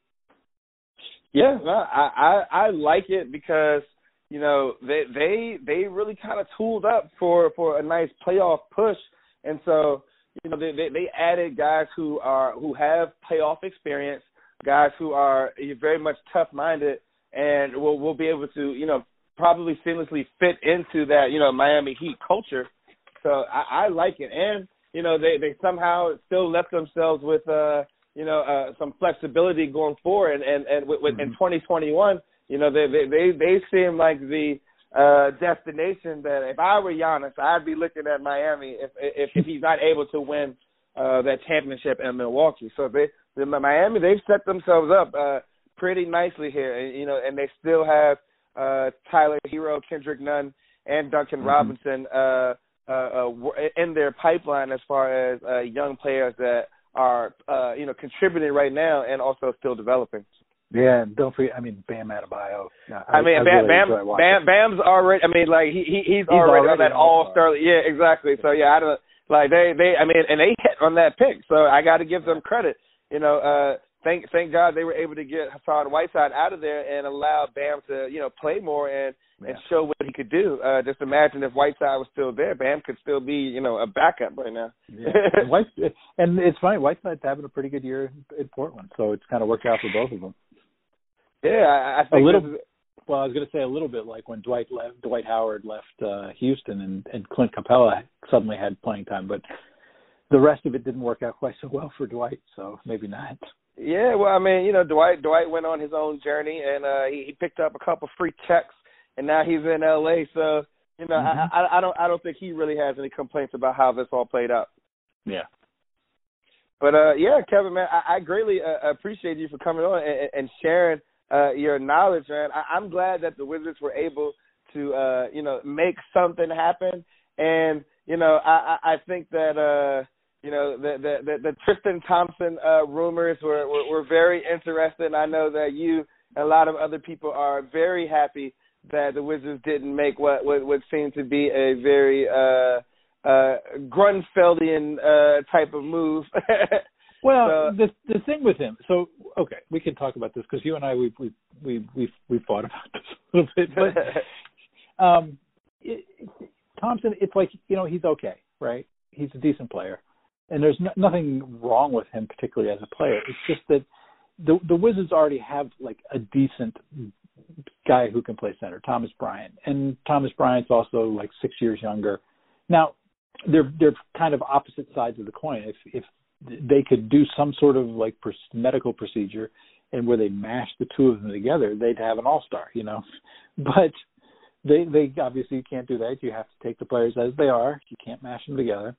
[1.33, 3.83] Yeah, I I, I like it because
[4.29, 8.59] you know they they they really kind of tooled up for for a nice playoff
[8.73, 8.97] push,
[9.43, 10.03] and so
[10.43, 14.23] you know they they, they added guys who are who have playoff experience,
[14.65, 16.99] guys who are very much tough minded,
[17.33, 19.03] and will will be able to you know
[19.41, 22.67] probably seamlessly fit into that, you know, Miami Heat culture.
[23.23, 27.47] So I, I like it, and you know, they they somehow still left themselves with
[27.49, 27.83] uh,
[28.13, 31.21] you know, uh, some flexibility going forward, and and, and with, with mm-hmm.
[31.21, 32.19] in 2021,
[32.49, 34.59] you know, they they they, they seem like the
[34.95, 39.45] uh destination that if I were Giannis, I'd be looking at Miami if if, if
[39.45, 40.55] he's not able to win
[40.95, 42.71] uh that championship in Milwaukee.
[42.75, 45.39] So they the Miami they've set themselves up uh
[45.77, 48.17] pretty nicely here, and you know, and they still have
[48.55, 50.53] uh, Tyler Herro, Kendrick Nunn,
[50.85, 51.47] and Duncan mm-hmm.
[51.47, 52.53] Robinson uh,
[52.87, 56.63] uh, uh, in their pipeline as far as uh, young players that
[56.95, 60.25] are uh, you know contributing right now and also still developing.
[60.73, 61.53] Yeah, and don't forget.
[61.55, 62.67] I mean, Bam Adebayo.
[62.89, 65.23] I, I mean, I Bam, really Bam, Bam, Bam's already.
[65.23, 67.55] I mean, like he, he he's, he's already, already on that All Star.
[67.55, 68.35] Yeah, exactly.
[68.41, 68.99] So yeah, I don't
[69.29, 69.93] like they they.
[69.99, 71.43] I mean, and they hit on that pick.
[71.49, 72.77] So I got to give them credit.
[73.11, 76.61] You know, uh, thank thank God they were able to get Hassan Whiteside out of
[76.61, 79.49] there and allow Bam to you know play more and yeah.
[79.49, 80.59] and show what he could do.
[80.63, 83.87] Uh, just imagine if Whiteside was still there, Bam could still be you know a
[83.87, 84.71] backup right now.
[84.89, 85.67] yeah, and, White,
[86.17, 89.49] and it's funny Whiteside's having a pretty good year in Portland, so it's kind of
[89.49, 90.35] worked out for both of them.
[91.43, 92.55] Yeah, I, I think a little.
[92.55, 92.59] Is,
[93.07, 95.65] well, I was going to say a little bit like when Dwight left, Dwight Howard
[95.65, 99.41] left uh, Houston, and and Clint Capela suddenly had playing time, but
[100.29, 103.37] the rest of it didn't work out quite so well for Dwight, so maybe not.
[103.77, 107.05] Yeah, well, I mean, you know, Dwight Dwight went on his own journey, and uh,
[107.05, 108.75] he, he picked up a couple free checks,
[109.17, 110.29] and now he's in L.A.
[110.33, 110.63] So,
[110.99, 111.55] you know, mm-hmm.
[111.55, 114.07] I, I I don't I don't think he really has any complaints about how this
[114.11, 114.69] all played out.
[115.25, 115.43] Yeah.
[116.79, 120.29] But uh yeah, Kevin, man, I, I greatly uh, appreciate you for coming on and,
[120.33, 120.99] and sharing
[121.31, 122.49] uh your knowledge, man.
[122.53, 124.33] I, I'm glad that the Wizards were able
[124.73, 127.03] to uh you know make something happen,
[127.37, 129.57] and you know I I think that.
[129.57, 130.05] uh
[130.43, 135.13] you know the the the, the Tristan Thompson uh, rumors were, were were very interesting.
[135.15, 138.53] I know that you and a lot of other people are very happy
[138.91, 142.79] that the Wizards didn't make what what, what seemed to be a very uh
[143.27, 143.57] uh
[143.89, 146.25] Grunfeldian uh type of move.
[147.23, 150.65] well, so, the the thing with him, so okay, we can talk about this because
[150.65, 151.31] you and I we we
[151.63, 155.37] we we we fought about this a little bit, but um,
[155.81, 156.05] it,
[156.79, 158.87] Thompson, it's like you know he's okay, right?
[159.11, 159.99] He's a decent player
[160.51, 163.19] and there's no, nothing wrong with him particularly as a player.
[163.27, 163.83] It's just that
[164.45, 166.77] the the Wizards already have like a decent
[167.87, 169.53] guy who can play center, Thomas Bryant.
[169.65, 172.19] And Thomas Bryant's also like six years younger.
[172.69, 172.93] Now,
[173.49, 175.63] they're they're kind of opposite sides of the coin.
[175.65, 176.03] If if
[176.45, 178.15] they could do some sort of like
[178.53, 179.51] medical procedure
[179.93, 182.83] and where they mash the two of them together, they'd have an all star, you
[182.83, 183.01] know.
[183.57, 183.91] But
[184.63, 186.17] they they obviously can't do that.
[186.21, 187.81] You have to take the players as they are.
[187.89, 188.95] You can't mash them together.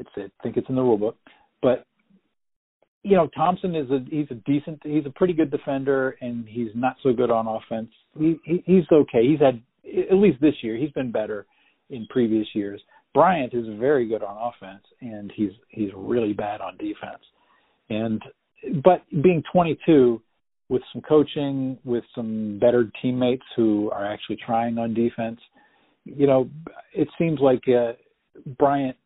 [0.00, 1.16] It's I think it's in the rule book.
[1.62, 1.86] But
[3.02, 6.70] you know, Thompson is a he's a decent he's a pretty good defender and he's
[6.74, 7.90] not so good on offense.
[8.18, 9.26] He, he he's okay.
[9.26, 9.62] He's had
[10.10, 11.46] at least this year he's been better
[11.90, 12.80] in previous years.
[13.14, 17.22] Bryant is very good on offense and he's he's really bad on defense.
[17.88, 18.22] And
[18.82, 20.20] but being 22
[20.68, 25.40] with some coaching, with some better teammates who are actually trying on defense,
[26.04, 26.48] you know,
[26.94, 27.92] it seems like uh,
[28.58, 28.96] Bryant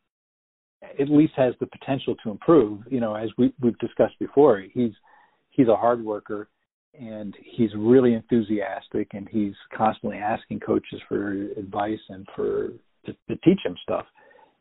[1.00, 2.80] at least has the potential to improve.
[2.90, 4.92] You know, as we, we've discussed before, he's
[5.50, 6.48] he's a hard worker
[6.98, 12.68] and he's really enthusiastic and he's constantly asking coaches for advice and for
[13.06, 14.06] to, to teach him stuff.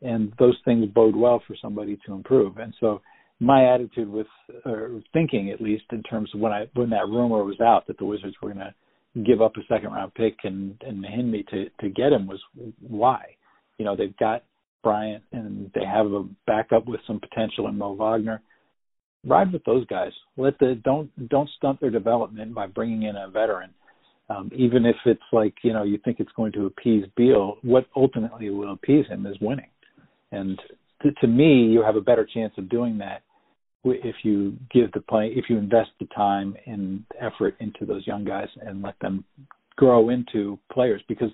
[0.02, 2.58] And those things bode well for somebody to improve.
[2.58, 3.00] And so
[3.40, 4.26] my attitude with
[4.64, 7.98] or thinking at least in terms of when I when that rumor was out that
[7.98, 8.74] the Wizards were going to
[9.22, 12.40] give up a second round pick and and Mahinmi to to get him was
[12.80, 13.36] why.
[13.78, 14.44] You know, they've got
[14.84, 18.42] Bryant, and they have a backup with some potential in Mo Wagner.
[19.26, 20.12] Ride with those guys.
[20.36, 23.70] Let the don't don't stunt their development by bringing in a veteran.
[24.30, 27.86] Um, even if it's like you know you think it's going to appease Beal, what
[27.96, 29.70] ultimately will appease him is winning.
[30.30, 30.60] And
[31.02, 33.22] to, to me, you have a better chance of doing that
[33.84, 38.24] if you give the play, if you invest the time and effort into those young
[38.24, 39.24] guys and let them
[39.76, 41.02] grow into players.
[41.08, 41.30] Because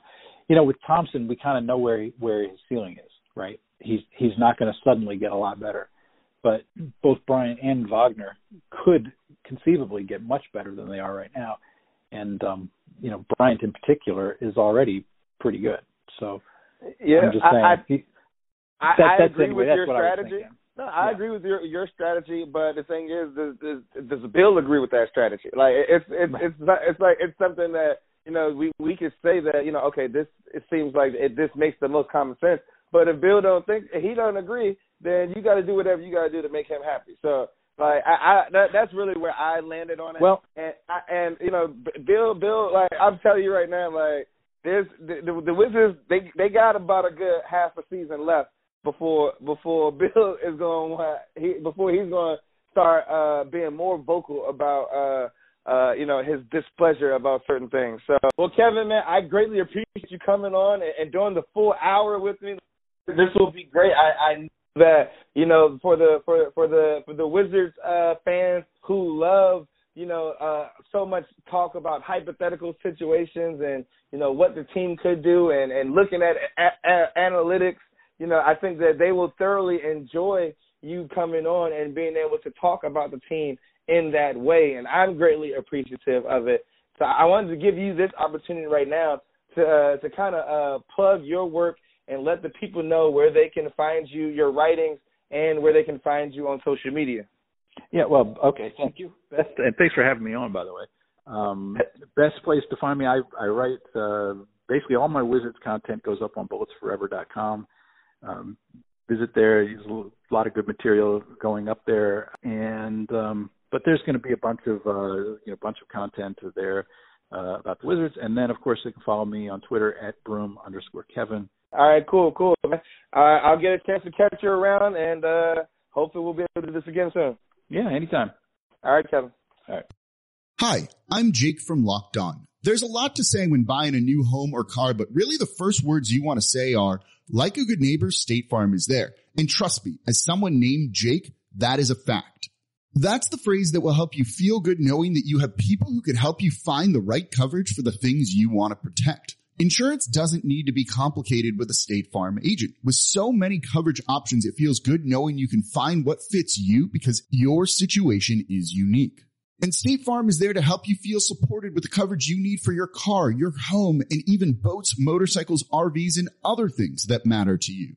[0.49, 3.61] you know with Thompson, we kind of know where he, where his ceiling is right?
[3.79, 5.89] He's he's not going to suddenly get a lot better,
[6.43, 6.63] but
[7.03, 8.37] both Bryant and Wagner
[8.85, 9.13] could
[9.45, 11.59] conceivably get much better than they are right now,
[12.13, 12.71] and um,
[13.01, 15.05] you know Bryant in particular is already
[15.41, 15.81] pretty good.
[16.19, 16.43] So
[17.05, 17.65] yeah, I'm just saying.
[17.65, 18.05] I, he,
[18.81, 20.45] I, that, I agree anyway, with your I strategy.
[20.77, 21.15] No, I Yeah.
[21.15, 24.91] agree with your your strategy, but the thing is, does, does, does Beal agree with
[24.93, 25.51] that strategy?
[25.55, 29.13] Like it's it's it's not, it's like it's something that you know we we could
[29.23, 32.37] say that you know okay this it seems like it, this makes the most common
[32.41, 32.61] sense,
[32.93, 36.15] but if Beal don't think he don't agree, then you got to do whatever you
[36.15, 37.13] got to do to make him happy.
[37.23, 40.23] So like I, I that, that's really where I landed on it.
[40.23, 41.75] Well- and I, and you know
[42.07, 44.29] Beal Beal like I'm telling you right now like
[44.63, 48.51] there's the, the the Wizards they they got about a good half a season left
[48.85, 53.99] before before Beal is going to he before he's going to start uh being more
[53.99, 55.29] vocal about uh
[55.67, 58.01] uh, you know, his displeasure about certain things.
[58.07, 61.75] So, well, Kevin, man, I greatly appreciate you coming on and, and doing the full
[61.83, 62.55] hour with me.
[63.17, 63.93] This will be great.
[63.93, 68.65] I, I that you know for the for for the for the Wizards uh, fans
[68.83, 74.55] who love you know uh, so much talk about hypothetical situations and you know what
[74.55, 77.79] the team could do and and looking at a- a- analytics.
[78.19, 80.53] You know, I think that they will thoroughly enjoy
[80.83, 83.57] you coming on and being able to talk about the team
[83.89, 86.65] in that way, and I'm greatly appreciative of it.
[86.99, 89.21] So I wanted to give you this opportunity right now
[89.55, 91.77] to uh, to kind of uh, plug your work
[92.11, 94.99] and let the people know where they can find you, your writings,
[95.31, 97.23] and where they can find you on social media.
[97.93, 99.13] Yeah, well, okay, thank you.
[99.31, 100.85] Best, and thanks for having me on, by the way.
[101.27, 101.77] Um,
[102.17, 104.35] best place to find me, I, I write uh,
[104.69, 107.67] basically all my Wizards content goes up on bulletsforever.com.
[108.23, 108.57] Um,
[109.09, 109.65] visit there.
[109.65, 114.23] There's a lot of good material going up there, and um, but there's going to
[114.23, 116.87] be a bunch of uh, you know bunch of content there
[117.33, 120.23] uh, about the Wizards, and then of course they can follow me on Twitter at
[120.25, 121.49] broom underscore Kevin.
[121.73, 122.55] All right, cool, cool.
[122.67, 122.81] Man.
[123.15, 125.55] Uh, I'll get a chance to catch you around, and uh,
[125.91, 127.37] hopefully we'll be able to do this again soon.
[127.69, 128.31] Yeah, anytime.
[128.83, 129.31] All right, Kevin.
[129.69, 129.85] All right.
[130.61, 132.47] Hi, I'm Jake from Locked On.
[132.63, 135.47] There's a lot to say when buying a new home or car, but really the
[135.47, 137.01] first words you want to say are,
[137.31, 139.15] like a good neighbor, State Farm is there.
[139.39, 142.51] And trust me, as someone named Jake, that is a fact.
[142.95, 146.03] That's the phrase that will help you feel good knowing that you have people who
[146.03, 149.37] can help you find the right coverage for the things you want to protect.
[149.61, 152.77] Insurance doesn't need to be complicated with a State Farm agent.
[152.83, 156.89] With so many coverage options, it feels good knowing you can find what fits you
[156.91, 159.21] because your situation is unique.
[159.61, 162.61] And State Farm is there to help you feel supported with the coverage you need
[162.61, 167.59] for your car, your home, and even boats, motorcycles, RVs, and other things that matter
[167.59, 167.97] to you.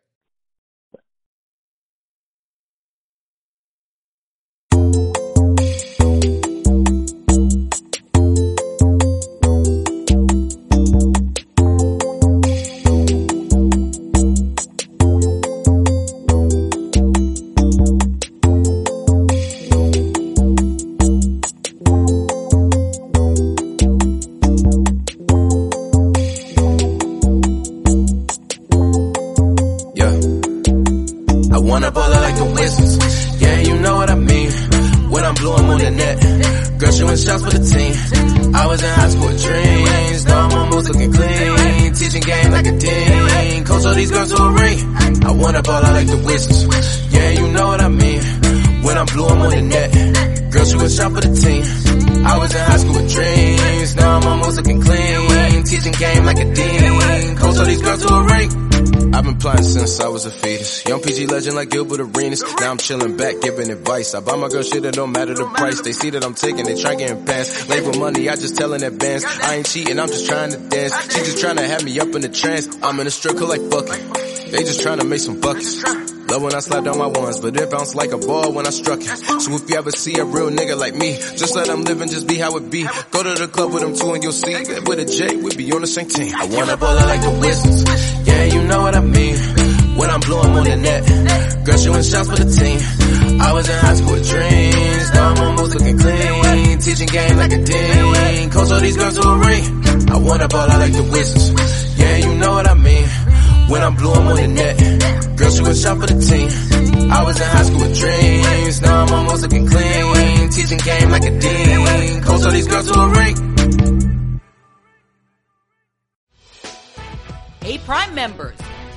[37.31, 38.55] Shots for the team.
[38.55, 40.25] I was in high school with dreams.
[40.25, 41.93] Now I'm almost looking clean.
[41.93, 43.63] Teaching game like a dean.
[43.65, 44.79] Coach all these girls to a ring.
[45.23, 47.13] I wanna ball I like the Wizards.
[47.13, 48.21] Yeah, you know what I mean.
[48.83, 49.89] When I'm blue, I'm on the net.
[50.51, 51.63] Girl, shooting shot for the team.
[52.25, 53.00] I was in high school
[59.41, 60.85] plotting since I was a fetus.
[60.85, 62.43] Young PG legend like Gilbert Arenas.
[62.59, 64.13] Now I'm chilling back, giving advice.
[64.13, 65.81] I buy my girl shit, it don't matter the price.
[65.81, 67.67] They see that I'm taking, they try getting past.
[67.67, 69.25] Label money, I just tell in advance.
[69.25, 70.93] I ain't cheating, I'm just trying to dance.
[71.11, 72.67] She just trying to have me up in the trance.
[72.83, 74.51] I'm in a strip like fuck it.
[74.51, 75.83] They just trying to make some buckets.
[76.31, 78.69] Love when I slapped on my ones, but it bounced like a ball when I
[78.69, 79.07] struck it.
[79.41, 82.09] So if you ever see a real nigga like me, just let them live and
[82.09, 82.83] just be how it be.
[83.11, 85.55] Go to the club with them too and you'll see that with a J, we
[85.55, 86.33] be on the same team.
[86.35, 88.27] I wanna ball like the Wizards.
[88.27, 89.30] Yeah, you know what I mean.
[90.01, 91.01] When I'm blue, I'm on the net.
[91.63, 92.79] Girl, shooting shots for the team.
[93.39, 95.13] I was in high school with dreams.
[95.13, 96.79] Now I'm almost looking clean.
[96.79, 98.49] Teaching game like a dean.
[98.49, 99.63] Coach all these girls to a ring.
[100.09, 101.99] I wanna ball like the Wizards.
[101.99, 103.05] Yeah, you know what I mean.
[103.69, 105.37] When I'm blue, I'm on the net.
[105.37, 106.49] Girl, she was shot for the team.
[107.11, 108.81] I was in high school with dreams.
[108.81, 110.49] Now I'm almost looking clean.
[110.49, 112.23] Teaching game like a dean.
[112.23, 113.35] Coach all these girls to a ring.
[117.61, 118.57] Hey, Prime members,